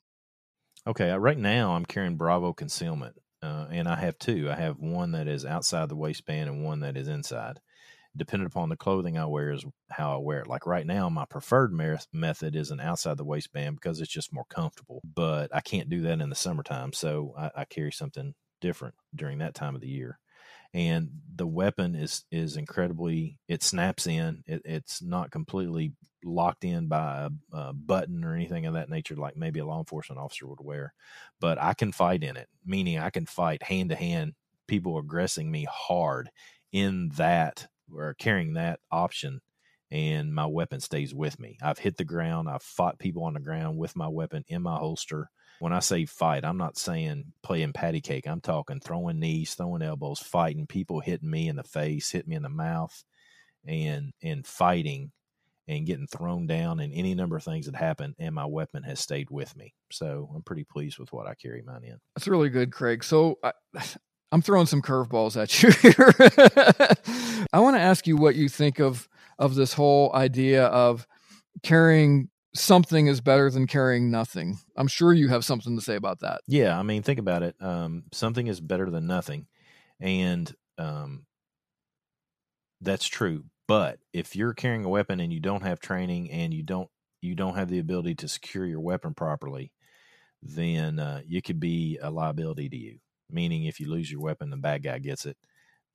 Okay, 0.88 1.12
uh, 1.12 1.18
right 1.18 1.38
now 1.38 1.74
I'm 1.74 1.86
carrying 1.86 2.18
Bravo 2.18 2.54
concealment, 2.54 3.16
uh, 3.44 3.68
and 3.70 3.88
I 3.88 3.98
have 3.98 4.18
two. 4.18 4.50
I 4.50 4.56
have 4.56 4.80
one 4.80 5.12
that 5.12 5.28
is 5.28 5.46
outside 5.46 5.90
the 5.90 5.96
waistband 5.96 6.50
and 6.50 6.64
one 6.64 6.80
that 6.80 6.98
is 6.98 7.08
inside 7.08 7.60
depending 8.18 8.48
upon 8.48 8.70
the 8.70 8.78
clothing 8.78 9.18
I 9.18 9.26
wear 9.26 9.52
is 9.52 9.66
how 9.90 10.14
I 10.14 10.18
wear 10.18 10.40
it. 10.40 10.48
Like 10.48 10.66
right 10.66 10.86
now, 10.86 11.10
my 11.10 11.26
preferred 11.26 11.74
method 12.14 12.56
is 12.56 12.72
an 12.72 12.80
outside 12.80 13.18
the 13.18 13.26
waistband 13.26 13.76
because 13.76 14.02
it's 14.02 14.12
just 14.12 14.34
more 14.34 14.46
comfortable. 14.50 15.02
But 15.16 15.56
I 15.56 15.62
can't 15.62 15.90
do 15.90 16.02
that 16.02 16.22
in 16.22 16.30
the 16.30 16.36
summertime, 16.36 16.94
so 16.94 17.34
I, 17.38 17.52
I 17.56 17.66
carry 17.66 17.92
something 17.92 18.34
different 18.62 18.96
during 19.16 19.40
that 19.40 19.54
time 19.54 19.76
of 19.76 19.82
the 19.82 19.88
year 19.88 20.20
and 20.74 21.10
the 21.36 21.48
weapon 21.48 21.96
is 21.96 22.26
is 22.32 22.58
incredibly 22.58 23.40
it 23.48 23.64
snaps 23.64 24.08
in 24.08 24.44
it, 24.46 24.62
it's 24.66 25.02
not 25.02 25.32
completely 25.32 25.94
locked 26.24 26.64
in 26.64 26.88
by 26.88 27.28
a, 27.54 27.58
a, 27.58 27.74
button 27.74 28.24
or 28.24 28.34
anything 28.34 28.66
of 28.66 28.74
that 28.74 28.90
nature 28.90 29.16
like 29.16 29.38
maybe 29.38 29.60
a 29.60 29.66
law 29.66 29.80
enforcement 29.80 30.20
officer 30.20 30.48
would 30.48 30.60
wear 30.60 30.94
but 31.40 31.62
i 31.62 31.74
can 31.74 31.92
fight 31.92 32.24
in 32.24 32.36
it 32.36 32.48
meaning 32.66 33.00
i 33.00 33.10
can 33.10 33.26
fight 33.26 33.64
hand 33.64 33.90
to 33.90 33.96
hand 33.96 34.34
people 34.68 34.98
aggressing 34.98 35.50
me 35.50 35.66
hard 35.70 36.30
in 36.72 37.10
that 37.16 37.68
or 37.94 38.14
carrying 38.16 38.54
that 38.54 38.80
option 38.92 39.42
and 39.92 40.34
my 40.34 40.46
weapon 40.46 40.80
stays 40.80 41.14
with 41.14 41.40
me. 41.40 41.58
I've 41.62 41.80
hit 41.80 41.98
the 41.98 42.04
ground 42.04 42.50
i've 42.50 42.64
fought 42.64 43.00
people 43.00 43.24
on 43.24 43.34
the 43.34 43.40
ground 43.40 43.78
with 43.78 43.96
my 43.96 44.08
weapon 44.08 44.44
in 44.48 44.62
my 44.62 44.76
holster. 44.78 45.30
When 45.60 45.74
I 45.74 45.80
say 45.80 46.06
fight, 46.06 46.46
I'm 46.46 46.58
not 46.58 46.78
saying 46.78 47.34
playing 47.42 47.74
patty 47.74 48.00
cake. 48.00 48.28
I'm 48.28 48.42
talking 48.42 48.80
throwing 48.80 49.20
knees, 49.20 49.56
throwing 49.56 49.82
elbows, 49.82 50.20
fighting 50.20 50.68
people 50.68 51.00
hitting 51.00 51.32
me 51.32 51.48
in 51.48 51.56
the 51.56 51.64
face, 51.64 52.12
hitting 52.12 52.30
me 52.30 52.36
in 52.36 52.44
the 52.44 52.50
mouth, 52.50 53.04
and 53.66 54.14
and 54.22 54.46
fighting 54.46 55.12
and 55.68 55.86
getting 55.86 56.08
thrown 56.08 56.48
down 56.48 56.80
and 56.80 56.94
any 56.94 57.14
number 57.14 57.36
of 57.36 57.44
things 57.44 57.66
that 57.66 57.76
happen 57.76 58.16
and 58.20 58.34
my 58.34 58.46
weapon 58.46 58.84
has 58.84 59.00
stayed 59.00 59.30
with 59.30 59.56
me. 59.56 59.74
So 59.92 60.30
i'm 60.36 60.44
pretty 60.44 60.64
pleased 60.64 61.00
with 61.00 61.12
what 61.12 61.28
i 61.28 61.34
carry 61.34 61.62
mine 61.62 61.84
in. 61.84 61.98
That's 62.16 62.28
really 62.28 62.50
good 62.50 62.72
craig. 62.72 63.04
So 63.04 63.38
I, 63.44 63.52
i'm 64.32 64.42
throwing 64.42 64.66
some 64.66 64.82
curveballs 64.82 65.42
at 65.42 65.62
you 65.62 65.72
here 65.72 66.14
i 67.54 67.60
want 67.60 67.76
to 67.76 67.82
ask 67.82 68.08
you 68.08 68.18
what 68.18 68.36
you 68.36 68.50
think 68.50 68.80
of 68.80 69.08
of 69.40 69.56
this 69.56 69.74
whole 69.74 70.14
idea 70.16 70.66
of 70.66 71.08
carrying 71.64 72.30
something 72.56 73.08
is 73.08 73.22
better 73.22 73.50
than 73.50 73.68
carrying 73.68 74.12
nothing. 74.12 74.58
I'm 74.76 74.88
sure 74.88 75.14
you 75.14 75.28
have 75.30 75.46
something 75.46 75.76
to 75.76 75.82
say 75.82 75.96
about 75.96 76.20
that. 76.20 76.42
Yeah, 76.48 76.78
I 76.78 76.84
mean, 76.84 77.04
think 77.04 77.20
about 77.20 77.44
it. 77.44 77.56
Um, 77.60 78.04
something 78.12 78.48
is 78.48 78.60
better 78.60 78.90
than 78.90 79.08
nothing, 79.08 79.48
and 80.00 80.54
um, 80.78 81.26
that's 82.82 83.08
true. 83.08 83.46
But 83.68 84.00
if 84.14 84.36
you're 84.36 84.54
carrying 84.54 84.86
a 84.86 84.90
weapon 84.90 85.20
and 85.20 85.32
you 85.32 85.40
don't 85.40 85.64
have 85.64 85.80
training 85.80 86.32
and 86.32 86.54
you 86.54 86.64
don't 86.64 86.90
you 87.22 87.36
don't 87.36 87.56
have 87.56 87.70
the 87.70 87.80
ability 87.80 88.16
to 88.16 88.28
secure 88.28 88.66
your 88.66 88.80
weapon 88.80 89.14
properly, 89.14 89.72
then 90.42 91.00
uh, 91.00 91.22
you 91.26 91.42
could 91.42 91.60
be 91.60 92.00
a 92.02 92.10
liability 92.10 92.70
to 92.70 92.78
you. 92.78 93.00
Meaning, 93.30 93.66
if 93.66 93.80
you 93.80 93.90
lose 93.90 94.12
your 94.12 94.22
weapon, 94.22 94.50
the 94.50 94.58
bad 94.58 94.84
guy 94.84 95.00
gets 95.00 95.26
it 95.26 95.38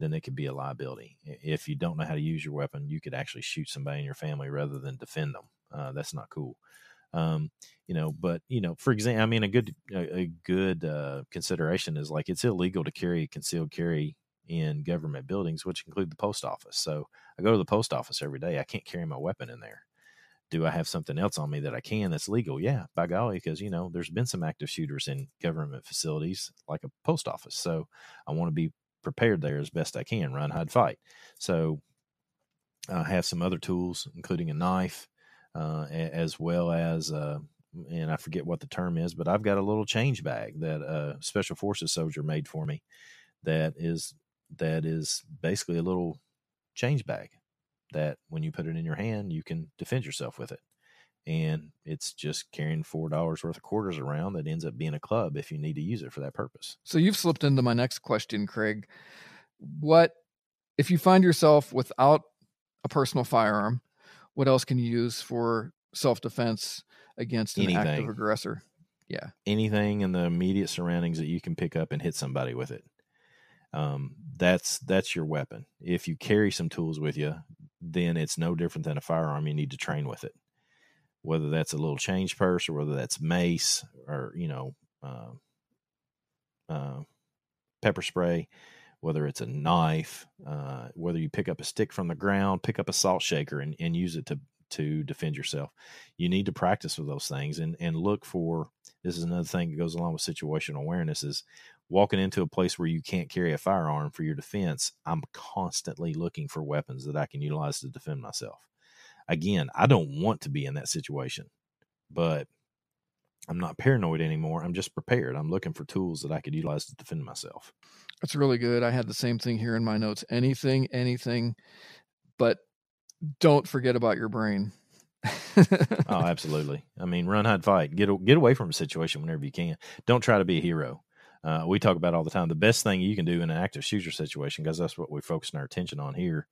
then 0.03 0.13
it 0.13 0.21
could 0.21 0.35
be 0.35 0.47
a 0.47 0.53
liability. 0.53 1.17
If 1.25 1.69
you 1.69 1.77
don't 1.77 1.97
know 1.97 2.05
how 2.05 2.15
to 2.15 2.21
use 2.21 2.45
your 2.45 2.55
weapon, 2.55 2.89
you 2.89 3.01
could 3.01 3.15
actually 3.15 3.43
shoot 3.43 3.69
somebody 3.69 4.01
in 4.01 4.05
your 4.05 4.15
family 4.15 4.51
rather 4.51 4.79
than 4.79 4.97
defend 4.97 5.35
them. 5.35 5.45
Uh, 5.73 5.93
that's 5.93 6.13
not 6.13 6.29
cool. 6.29 6.57
Um, 7.15 7.51
you 7.87 7.95
know, 7.95 8.13
but 8.13 8.43
you 8.49 8.61
know, 8.61 8.75
for 8.77 8.93
example, 8.93 9.23
I 9.23 9.27
mean, 9.27 9.45
a 9.45 9.49
good 9.49 9.75
a, 9.93 10.19
a 10.21 10.31
good 10.45 10.85
uh, 10.85 11.23
consideration 11.31 11.97
is 11.97 12.11
like 12.11 12.29
it's 12.29 12.45
illegal 12.45 12.85
to 12.85 12.91
carry 12.91 13.27
concealed 13.29 13.71
carry 13.71 14.17
in 14.49 14.83
government 14.83 15.27
buildings, 15.27 15.65
which 15.65 15.85
include 15.87 16.11
the 16.11 16.17
post 16.17 16.45
office. 16.45 16.79
So 16.79 17.09
I 17.39 17.43
go 17.43 17.53
to 17.53 17.59
the 17.59 17.65
post 17.65 17.93
office 17.93 18.23
every 18.23 18.39
day. 18.39 18.59
I 18.59 18.65
can't 18.65 18.85
carry 18.85 19.05
my 19.05 19.19
weapon 19.19 19.51
in 19.51 19.61
there. 19.61 19.83
Do 20.53 20.67
I 20.67 20.71
have 20.71 20.87
something 20.87 21.19
else 21.19 21.39
on 21.39 21.49
me 21.49 21.61
that 21.61 21.75
I 21.75 21.81
can 21.81 22.11
that's 22.11 22.29
legal? 22.29 22.61
Yeah, 22.61 22.85
by 22.95 23.07
golly, 23.07 23.39
because 23.39 23.59
you 23.63 23.71
know 23.71 23.91
there's 23.91 24.11
been 24.11 24.27
some 24.27 24.43
active 24.43 24.69
shooters 24.69 25.09
in 25.09 25.29
government 25.43 25.87
facilities 25.87 26.53
like 26.69 26.85
a 26.85 26.91
post 27.05 27.27
office. 27.27 27.57
So 27.57 27.89
I 28.29 28.33
want 28.33 28.49
to 28.49 28.55
be 28.55 28.71
prepared 29.03 29.41
there 29.41 29.59
as 29.59 29.71
best 29.71 29.97
I 29.97 30.05
can, 30.05 30.35
run, 30.35 30.51
hide, 30.51 30.71
fight. 30.71 30.99
So 31.39 31.81
I 32.91 33.03
have 33.05 33.25
some 33.25 33.41
other 33.41 33.57
tools, 33.57 34.07
including 34.15 34.51
a 34.51 34.55
knife, 34.55 35.09
uh, 35.55 35.87
as 35.91 36.39
well 36.39 36.71
as, 36.71 37.11
uh, 37.11 37.39
and 37.91 38.13
I 38.13 38.17
forget 38.17 38.45
what 38.45 38.61
the 38.61 38.67
term 38.67 38.99
is, 38.99 39.15
but 39.15 39.29
I've 39.29 39.43
got 39.43 39.57
a 39.57 39.63
little 39.63 39.87
change 39.87 40.23
bag 40.23 40.61
that 40.61 40.83
a 40.83 41.17
special 41.21 41.57
forces 41.57 41.93
soldier 41.93 42.23
made 42.23 42.47
for 42.47 42.67
me. 42.67 42.83
That 43.45 43.73
is 43.79 44.15
that 44.59 44.85
is 44.85 45.23
basically 45.41 45.79
a 45.79 45.83
little 45.83 46.21
change 46.75 47.07
bag 47.07 47.31
that 47.93 48.19
when 48.29 48.43
you 48.43 48.53
put 48.53 48.67
it 48.67 48.77
in 48.77 48.85
your 48.85 48.95
hand, 48.95 49.33
you 49.33 49.43
can 49.43 49.71
defend 49.79 50.05
yourself 50.05 50.39
with 50.39 50.53
it. 50.53 50.61
And 51.27 51.71
it's 51.85 52.13
just 52.13 52.51
carrying 52.51 52.83
four 52.83 53.09
dollars 53.09 53.45
worth 53.45 53.57
of 53.57 53.63
quarters 53.63 53.99
around 53.99 54.33
that 54.33 54.49
ends 54.49 54.65
up 54.65 54.77
being 54.77 54.95
a 54.95 55.01
club 55.01 55.37
if 55.37 55.53
you 55.53 55.59
need 55.59 55.75
to 55.75 55.83
use 55.83 56.03
it 56.03 56.13
for 56.13 56.21
that 56.21 56.35
purpose. 56.35 56.79
So 56.83 56.99
you've 56.99 57.17
slipped 57.17 57.45
into 57.45 57.63
my 57.63 57.75
next 57.75 58.01
question, 58.01 58.47
Craig. 58.47 58.89
What 59.81 60.13
if 60.77 60.91
you 60.91 60.99
find 60.99 61.23
yourself 61.23 61.73
without 61.73 62.23
a 62.85 62.89
personal 62.89 63.25
firearm? 63.25 63.81
what 64.35 64.49
else 64.49 64.65
can 64.65 64.79
you 64.79 64.91
use 64.91 65.21
for 65.21 65.73
self 65.95 66.21
defense 66.21 66.83
against 67.19 67.59
an 67.59 67.65
Anything. 67.65 67.87
active 67.87 68.09
aggressor? 68.09 68.63
Yeah. 69.09 69.31
Anything 69.47 70.01
in 70.01 70.13
the 70.13 70.21
immediate 70.21 70.69
surroundings 70.69 71.19
that 71.19 71.27
you 71.27 71.41
can 71.41 71.55
pick 71.55 71.77
up 71.77 71.93
and 71.93 72.01
hit 72.01 72.15
somebody 72.15 72.55
with 72.55 72.71
it. 72.71 72.85
Um, 73.75 74.15
that's 74.37 74.79
that's 74.81 75.15
your 75.15 75.25
weapon. 75.25 75.67
If 75.81 76.09
you 76.09 76.17
carry 76.17 76.51
some 76.51 76.69
tools 76.69 76.99
with 76.99 77.17
you, 77.17 77.35
then 77.83 78.17
it's 78.17 78.39
no 78.39 78.55
different 78.55 78.85
than 78.85 78.97
a 78.97 79.03
firearm. 79.03 79.47
You 79.47 79.55
need 79.55 79.73
to 79.73 79.77
train 79.77 80.09
with 80.09 80.25
it, 80.25 80.35
whether 81.23 81.51
that's 81.51 81.73
a 81.73 81.79
little 81.79 81.99
change 81.99 82.37
purse 82.37 82.69
or 82.69 82.75
whether 82.75 82.95
that's 82.95 83.21
mace 83.21 83.85
or 84.07 84.33
you 84.37 84.49
know 84.49 84.75
uh, 85.03 85.31
uh, 86.69 87.01
pepper 87.83 88.03
spray 88.03 88.49
whether 89.03 89.27
it's 89.27 89.41
a 89.41 89.47
knife, 89.47 90.27
uh, 90.47 90.87
whether 90.95 91.19
you 91.19 91.29
pick 91.29 91.49
up 91.49 91.61
a 91.61 91.65
stick 91.65 91.93
from 91.93 92.07
the 92.07 92.15
ground, 92.15 92.63
pick 92.63 92.79
up 92.79 92.89
a 92.89 92.93
salt 92.93 93.21
shaker 93.21 93.61
and, 93.61 93.75
and 93.79 93.97
use 93.97 94.17
it 94.17 94.25
to 94.27 94.39
to 94.71 95.03
defend 95.03 95.37
yourself. 95.37 95.71
You 96.17 96.31
need 96.31 96.47
to 96.47 96.53
practice 96.53 96.97
with 96.97 97.09
those 97.09 97.27
things 97.29 97.59
and 97.59 97.77
and 97.79 97.97
look 97.97 98.25
for 98.25 98.71
this 99.03 99.19
is 99.19 99.25
another 99.25 99.45
thing 99.45 99.71
that 99.71 99.77
goes 99.77 99.95
along 99.95 100.15
with 100.15 100.23
situational 100.23 100.79
awareness 100.79 101.25
is 101.25 101.43
walking 101.93 102.19
into 102.19 102.43
a 102.43 102.47
place 102.47 102.79
where 102.79 102.89
you 102.89 103.03
can't 103.03 103.29
carry 103.29 103.53
a 103.53 103.59
firearm 103.59 104.11
for 104.11 104.23
your 104.23 104.35
defense. 104.35 104.93
I'm 105.07 105.23
constantly 105.33 106.15
looking 106.15 106.49
for 106.49 106.63
weapons 106.63 107.05
that 107.05 107.17
I 107.17 107.27
can 107.27 107.43
utilize 107.43 107.81
to 107.81 107.89
defend 107.89 108.21
myself. 108.21 108.59
Again, 109.29 109.69
I 109.75 109.87
don't 109.87 110.21
want 110.21 110.41
to 110.43 110.51
be 110.51 110.65
in 110.65 110.75
that 110.75 110.89
situation, 110.89 111.51
but 112.11 112.49
I'm 113.49 113.61
not 113.61 113.79
paranoid 113.79 114.21
anymore. 114.21 114.65
I'm 114.65 114.73
just 114.73 114.95
prepared. 114.95 115.37
I'm 115.37 115.51
looking 115.51 115.75
for 115.75 115.85
tools 115.85 116.23
that 116.23 116.33
I 116.33 116.41
could 116.41 116.55
utilize 116.55 116.87
to 116.87 116.97
defend 116.97 117.25
myself. 117.25 117.73
That's 118.21 118.35
really 118.35 118.59
good. 118.59 118.83
I 118.83 118.91
had 118.91 119.07
the 119.07 119.15
same 119.15 119.39
thing 119.39 119.59
here 119.59 119.77
in 119.77 119.85
my 119.85 119.99
notes. 119.99 120.25
Anything, 120.31 120.89
anything, 120.93 121.57
but 122.39 122.59
don't 123.39 123.69
forget 123.69 123.97
about 123.97 124.17
your 124.17 124.29
brain. 124.29 124.73
oh, 125.57 125.65
absolutely. 126.09 126.85
I 126.99 127.05
mean, 127.05 127.27
run, 127.27 127.45
hide, 127.45 127.65
fight. 127.65 127.95
Get 127.95 128.09
get 128.25 128.37
away 128.37 128.55
from 128.55 128.71
a 128.71 128.75
situation 128.75 129.21
whenever 129.21 129.45
you 129.45 129.53
can. 129.53 129.77
Don't 130.07 130.21
try 130.21 130.39
to 130.39 130.45
be 130.45 130.59
a 130.59 130.63
hero. 130.63 131.03
Uh, 131.45 131.65
we 131.67 131.79
talk 131.79 131.97
about 131.97 132.15
all 132.15 132.25
the 132.25 132.31
time. 132.31 132.49
The 132.49 132.55
best 132.55 132.83
thing 132.83 133.01
you 133.01 133.17
can 133.17 133.25
do 133.25 133.43
in 133.43 133.51
an 133.51 133.57
active 133.57 133.85
shooter 133.85 134.11
situation, 134.11 134.65
because 134.65 134.79
that's 134.79 134.97
what 134.97 135.11
we're 135.11 135.23
focusing 135.23 135.59
our 135.59 135.65
attention 135.65 135.99
on 135.99 136.15
here 136.15 136.47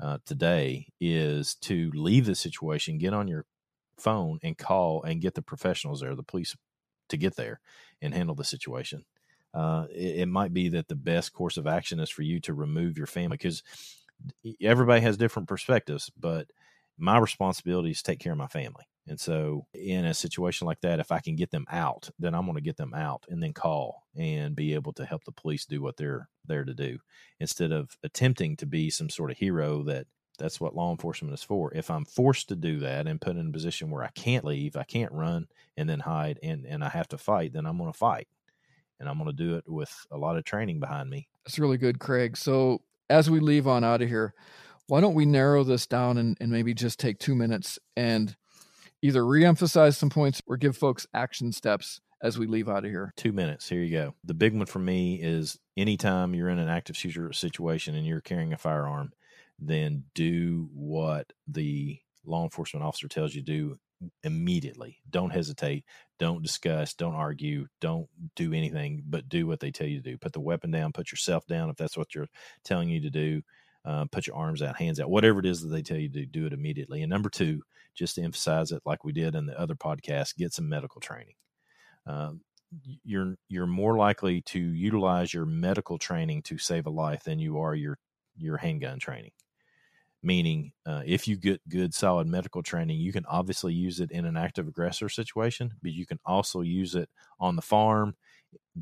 uh, 0.00 0.18
today, 0.24 0.86
is 1.00 1.56
to 1.62 1.90
leave 1.94 2.26
the 2.26 2.34
situation, 2.34 2.98
get 2.98 3.14
on 3.14 3.26
your 3.26 3.44
phone 3.98 4.38
and 4.42 4.56
call 4.56 5.02
and 5.02 5.20
get 5.20 5.34
the 5.34 5.42
professionals 5.42 6.00
there, 6.00 6.14
the 6.14 6.22
police, 6.22 6.56
to 7.08 7.16
get 7.16 7.36
there 7.36 7.60
and 8.00 8.14
handle 8.14 8.34
the 8.34 8.44
situation. 8.44 9.04
Uh, 9.54 9.86
it, 9.90 10.20
it, 10.20 10.28
might 10.28 10.52
be 10.52 10.68
that 10.68 10.88
the 10.88 10.94
best 10.94 11.32
course 11.32 11.56
of 11.56 11.66
action 11.66 11.98
is 11.98 12.10
for 12.10 12.22
you 12.22 12.38
to 12.38 12.52
remove 12.52 12.98
your 12.98 13.06
family 13.06 13.36
because 13.36 13.62
everybody 14.60 15.00
has 15.00 15.16
different 15.16 15.48
perspectives, 15.48 16.10
but 16.18 16.46
my 16.98 17.18
responsibility 17.18 17.90
is 17.90 18.02
to 18.02 18.12
take 18.12 18.20
care 18.20 18.32
of 18.32 18.38
my 18.38 18.46
family. 18.46 18.84
And 19.08 19.18
so, 19.18 19.66
in 19.74 20.04
a 20.04 20.14
situation 20.14 20.66
like 20.66 20.80
that, 20.82 21.00
if 21.00 21.10
I 21.10 21.20
can 21.20 21.36
get 21.36 21.50
them 21.50 21.66
out, 21.70 22.10
then 22.18 22.34
I'm 22.34 22.44
going 22.44 22.56
to 22.56 22.62
get 22.62 22.76
them 22.76 22.94
out 22.94 23.24
and 23.28 23.42
then 23.42 23.52
call 23.52 24.04
and 24.16 24.54
be 24.54 24.74
able 24.74 24.92
to 24.94 25.04
help 25.04 25.24
the 25.24 25.32
police 25.32 25.64
do 25.64 25.80
what 25.82 25.96
they're 25.96 26.28
there 26.46 26.64
to 26.64 26.74
do 26.74 26.98
instead 27.40 27.72
of 27.72 27.96
attempting 28.02 28.56
to 28.56 28.66
be 28.66 28.90
some 28.90 29.10
sort 29.10 29.30
of 29.30 29.38
hero 29.38 29.82
that 29.84 30.06
that's 30.38 30.60
what 30.60 30.74
law 30.74 30.90
enforcement 30.90 31.34
is 31.34 31.42
for. 31.42 31.74
If 31.74 31.90
I'm 31.90 32.04
forced 32.04 32.48
to 32.48 32.56
do 32.56 32.78
that 32.80 33.06
and 33.06 33.20
put 33.20 33.36
in 33.36 33.48
a 33.48 33.52
position 33.52 33.90
where 33.90 34.04
I 34.04 34.10
can't 34.14 34.44
leave, 34.44 34.76
I 34.76 34.84
can't 34.84 35.12
run 35.12 35.48
and 35.76 35.88
then 35.88 36.00
hide 36.00 36.38
and, 36.42 36.64
and 36.64 36.84
I 36.84 36.88
have 36.88 37.08
to 37.08 37.18
fight, 37.18 37.52
then 37.52 37.66
I'm 37.66 37.76
going 37.76 37.92
to 37.92 37.98
fight. 37.98 38.28
And 39.00 39.08
I'm 39.08 39.18
going 39.18 39.30
to 39.30 39.36
do 39.36 39.56
it 39.56 39.64
with 39.68 39.92
a 40.10 40.16
lot 40.16 40.36
of 40.36 40.44
training 40.44 40.80
behind 40.80 41.08
me. 41.10 41.28
That's 41.44 41.58
really 41.58 41.76
good, 41.76 42.00
Craig. 42.00 42.36
So 42.36 42.82
as 43.10 43.30
we 43.30 43.40
leave 43.40 43.66
on 43.66 43.84
out 43.84 44.02
of 44.02 44.08
here, 44.08 44.34
why 44.86 45.00
don't 45.00 45.14
we 45.14 45.26
narrow 45.26 45.64
this 45.64 45.86
down 45.86 46.18
and, 46.18 46.36
and 46.40 46.50
maybe 46.50 46.74
just 46.74 46.98
take 46.98 47.18
two 47.18 47.34
minutes 47.34 47.78
and 47.96 48.34
either 49.02 49.22
reemphasize 49.22 49.96
some 49.96 50.10
points 50.10 50.42
or 50.46 50.56
give 50.56 50.76
folks 50.76 51.06
action 51.14 51.52
steps 51.52 52.00
as 52.22 52.38
we 52.38 52.46
leave 52.46 52.68
out 52.68 52.84
of 52.84 52.90
here? 52.90 53.12
Two 53.16 53.32
minutes. 53.32 53.68
Here 53.68 53.82
you 53.82 53.92
go. 53.92 54.14
The 54.24 54.34
big 54.34 54.54
one 54.54 54.66
for 54.66 54.78
me 54.78 55.20
is 55.22 55.58
anytime 55.76 56.34
you're 56.34 56.48
in 56.48 56.58
an 56.58 56.68
active 56.68 56.96
shooter 56.96 57.32
situation 57.32 57.94
and 57.94 58.06
you're 58.06 58.20
carrying 58.20 58.52
a 58.52 58.58
firearm, 58.58 59.12
then 59.58 60.04
do 60.14 60.68
what 60.72 61.32
the 61.46 61.98
law 62.24 62.44
enforcement 62.44 62.84
officer 62.84 63.08
tells 63.08 63.34
you 63.34 63.42
to 63.42 63.46
do 63.46 63.78
immediately. 64.22 64.98
Don't 65.10 65.30
hesitate. 65.30 65.84
Don't 66.18 66.42
discuss. 66.42 66.94
Don't 66.94 67.14
argue. 67.14 67.66
Don't 67.80 68.08
do 68.36 68.52
anything, 68.52 69.02
but 69.08 69.28
do 69.28 69.46
what 69.46 69.60
they 69.60 69.70
tell 69.70 69.86
you 69.86 70.00
to 70.00 70.10
do. 70.10 70.18
Put 70.18 70.32
the 70.32 70.40
weapon 70.40 70.70
down. 70.70 70.92
Put 70.92 71.10
yourself 71.10 71.46
down 71.46 71.70
if 71.70 71.76
that's 71.76 71.96
what 71.96 72.14
you're 72.14 72.28
telling 72.64 72.88
you 72.88 73.00
to 73.00 73.10
do. 73.10 73.42
Uh, 73.84 74.04
put 74.10 74.26
your 74.26 74.36
arms 74.36 74.60
out, 74.60 74.76
hands 74.76 75.00
out, 75.00 75.08
whatever 75.08 75.40
it 75.40 75.46
is 75.46 75.62
that 75.62 75.68
they 75.68 75.82
tell 75.82 75.96
you 75.96 76.08
to 76.08 76.20
do, 76.20 76.26
do 76.26 76.46
it 76.46 76.52
immediately. 76.52 77.02
And 77.02 77.10
number 77.10 77.30
two, 77.30 77.62
just 77.94 78.14
to 78.16 78.22
emphasize 78.22 78.72
it, 78.72 78.82
like 78.84 79.04
we 79.04 79.12
did 79.12 79.34
in 79.34 79.46
the 79.46 79.58
other 79.58 79.74
podcast, 79.74 80.36
get 80.36 80.52
some 80.52 80.68
medical 80.68 81.00
training. 81.00 81.34
Uh, 82.06 82.32
you're 83.04 83.34
you're 83.48 83.66
more 83.66 83.96
likely 83.96 84.42
to 84.42 84.58
utilize 84.58 85.32
your 85.32 85.46
medical 85.46 85.98
training 85.98 86.42
to 86.42 86.58
save 86.58 86.86
a 86.86 86.90
life 86.90 87.24
than 87.24 87.38
you 87.38 87.58
are 87.58 87.74
your 87.74 87.98
your 88.36 88.56
handgun 88.56 88.98
training. 88.98 89.32
Meaning, 90.22 90.72
uh, 90.84 91.02
if 91.06 91.28
you 91.28 91.36
get 91.36 91.66
good, 91.68 91.94
solid 91.94 92.26
medical 92.26 92.62
training, 92.62 92.98
you 92.98 93.12
can 93.12 93.24
obviously 93.26 93.72
use 93.72 94.00
it 94.00 94.10
in 94.10 94.24
an 94.24 94.36
active 94.36 94.66
aggressor 94.66 95.08
situation, 95.08 95.72
but 95.80 95.92
you 95.92 96.06
can 96.06 96.18
also 96.24 96.60
use 96.60 96.96
it 96.96 97.08
on 97.38 97.54
the 97.54 97.62
farm 97.62 98.16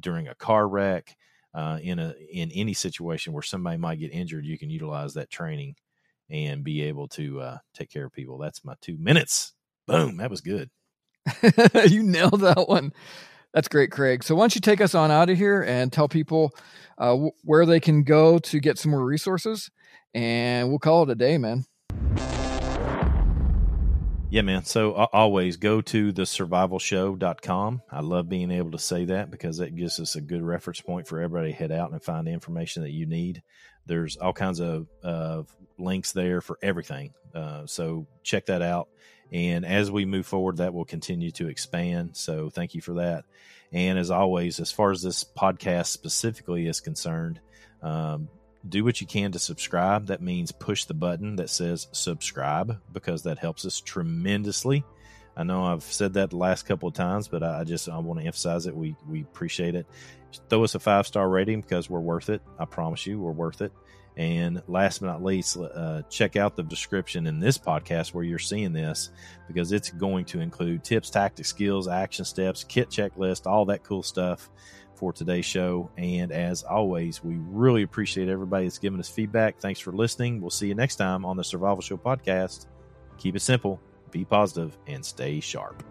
during 0.00 0.28
a 0.28 0.34
car 0.34 0.66
wreck, 0.66 1.14
uh, 1.54 1.78
in 1.82 1.98
a 1.98 2.14
in 2.32 2.50
any 2.52 2.74
situation 2.74 3.32
where 3.32 3.42
somebody 3.42 3.76
might 3.76 3.98
get 3.98 4.12
injured. 4.12 4.46
You 4.46 4.59
can 4.59 4.70
utilize 4.70 5.14
that 5.14 5.30
training 5.30 5.76
and 6.31 6.64
be 6.64 6.83
able 6.83 7.09
to 7.09 7.41
uh, 7.41 7.59
take 7.74 7.91
care 7.91 8.07
of 8.07 8.12
people. 8.12 8.39
That's 8.39 8.64
my 8.64 8.74
two 8.81 8.97
minutes. 8.99 9.53
Boom, 9.87 10.16
that 10.18 10.31
was 10.31 10.41
good. 10.41 10.70
you 11.87 12.03
nailed 12.03 12.41
that 12.41 12.68
one. 12.68 12.93
That's 13.53 13.68
great, 13.68 13.91
Craig. 13.91 14.22
So 14.22 14.35
why 14.35 14.43
don't 14.43 14.55
you 14.55 14.61
take 14.61 14.81
us 14.81 14.95
on 14.95 15.11
out 15.11 15.31
of 15.31 15.39
here 15.39 15.62
and 15.62 15.93
tell 15.93 16.09
people 16.09 16.53
uh, 16.99 17.11
w- 17.12 17.31
where 17.43 17.64
they 17.64 17.81
can 17.81 18.03
go 18.03 18.39
to 18.39 18.61
get 18.61 18.79
some 18.79 18.91
more 18.91 19.05
resources 19.05 19.70
and 20.12 20.68
we'll 20.68 20.79
call 20.79 21.05
it 21.05 21.11
a 21.11 21.14
day, 21.14 21.39
man. 21.39 21.64
Yeah, 24.29 24.43
man. 24.43 24.64
So 24.64 24.93
uh, 24.93 25.07
always 25.12 25.57
go 25.57 25.81
to 25.81 26.12
the 26.12 26.22
survivalshow.com. 26.22 27.83
I 27.91 28.01
love 28.01 28.29
being 28.29 28.51
able 28.51 28.72
to 28.72 28.79
say 28.79 29.05
that 29.07 29.31
because 29.31 29.59
that 29.59 29.77
gives 29.77 30.01
us 30.01 30.16
a 30.16 30.20
good 30.20 30.43
reference 30.43 30.81
point 30.81 31.07
for 31.07 31.20
everybody 31.20 31.53
to 31.53 31.57
head 31.57 31.70
out 31.70 31.93
and 31.93 32.03
find 32.03 32.27
the 32.27 32.33
information 32.33 32.83
that 32.83 32.93
you 32.93 33.07
need. 33.07 33.43
There's 33.87 34.16
all 34.16 34.32
kinds 34.32 34.61
of 34.61 34.87
uh, 35.03 35.43
links 35.78 36.12
there 36.12 36.41
for 36.41 36.59
everything. 36.62 37.14
Uh, 37.34 37.66
so 37.66 38.07
check 38.22 38.47
that 38.47 38.62
out. 38.62 38.89
And 39.32 39.64
as 39.64 39.91
we 39.91 40.05
move 40.05 40.26
forward, 40.26 40.59
that 40.59 40.72
will 40.72 40.84
continue 40.84 41.30
to 41.32 41.49
expand. 41.49 42.16
So 42.16 42.51
thank 42.51 42.74
you 42.74 42.80
for 42.80 42.95
that. 42.95 43.24
And 43.72 43.99
as 43.99 44.11
always, 44.11 44.61
as 44.61 44.70
far 44.70 44.93
as 44.93 45.03
this 45.03 45.24
podcast 45.24 45.87
specifically 45.87 46.66
is 46.66 46.80
concerned, 46.80 47.41
um, 47.82 48.28
do 48.68 48.84
what 48.84 49.01
you 49.01 49.07
can 49.07 49.32
to 49.32 49.39
subscribe. 49.39 50.07
That 50.07 50.22
means 50.22 50.53
push 50.53 50.84
the 50.84 50.95
button 50.95 51.37
that 51.37 51.51
says 51.51 51.89
subscribe 51.93 52.80
because 52.93 53.22
that 53.24 53.39
helps 53.39 53.64
us 53.64 53.80
tremendously. 53.80 54.84
I 55.37 55.43
know 55.45 55.64
I've 55.64 55.82
said 55.82 56.14
that 56.14 56.30
the 56.30 56.37
last 56.37 56.64
couple 56.64 56.89
of 56.89 56.95
times, 56.95 57.28
but 57.28 57.43
I 57.43 57.64
just 57.64 57.89
I 57.89 57.99
want 57.99 58.20
to 58.20 58.26
emphasize 58.26 58.66
it. 58.66 58.74
We 58.74 58.97
we 59.09 59.22
appreciate 59.22 59.74
it. 59.74 59.87
Throw 60.49 60.64
us 60.64 60.74
a 60.74 60.78
five 60.78 61.07
star 61.07 61.28
rating 61.28 61.61
because 61.61 61.91
we're 61.91 62.01
worth 62.01 62.30
it. 62.30 62.43
I 62.59 62.64
promise 62.64 63.07
you, 63.07 63.20
we're 63.20 63.32
worth 63.32 63.61
it. 63.61 63.72
And 64.16 64.62
last 64.66 65.01
but 65.01 65.09
not 65.09 65.22
least, 65.22 65.59
uh, 65.59 66.01
check 66.09 66.37
out 66.37 66.57
the 66.57 66.62
description 66.62 67.26
in 67.26 67.39
this 67.39 67.59
podcast 67.59 68.14
where 68.14 68.24
you're 68.24 68.39
seeing 68.39 68.72
this 68.72 69.11
because 69.47 69.72
it's 69.72 69.91
going 69.91 70.24
to 70.26 70.41
include 70.41 70.82
tips, 70.82 71.11
tactics, 71.11 71.51
skills, 71.51 71.87
action 71.87 72.24
steps, 72.24 72.64
kit 72.64 72.89
checklist, 72.89 73.47
all 73.47 73.66
that 73.66 73.84
cool 73.84 74.03
stuff 74.03 74.49
for 74.95 75.12
today's 75.12 75.45
show. 75.45 75.91
And 75.99 76.32
as 76.32 76.62
always, 76.62 77.22
we 77.22 77.37
really 77.37 77.82
appreciate 77.82 78.30
everybody 78.30 78.64
that's 78.64 78.78
giving 78.78 79.01
us 79.01 79.09
feedback. 79.11 79.59
Thanks 79.61 79.80
for 79.80 79.93
listening. 79.93 80.41
We'll 80.41 80.49
see 80.49 80.68
you 80.68 80.74
next 80.74 80.97
time 80.97 81.26
on 81.26 81.37
the 81.37 81.45
Survival 81.45 81.82
Show 81.82 81.99
podcast. 81.99 82.68
Keep 83.18 83.37
it 83.37 83.41
simple, 83.41 83.82
be 84.11 84.24
positive, 84.24 84.76
and 84.86 85.04
stay 85.04 85.40
sharp. 85.40 85.82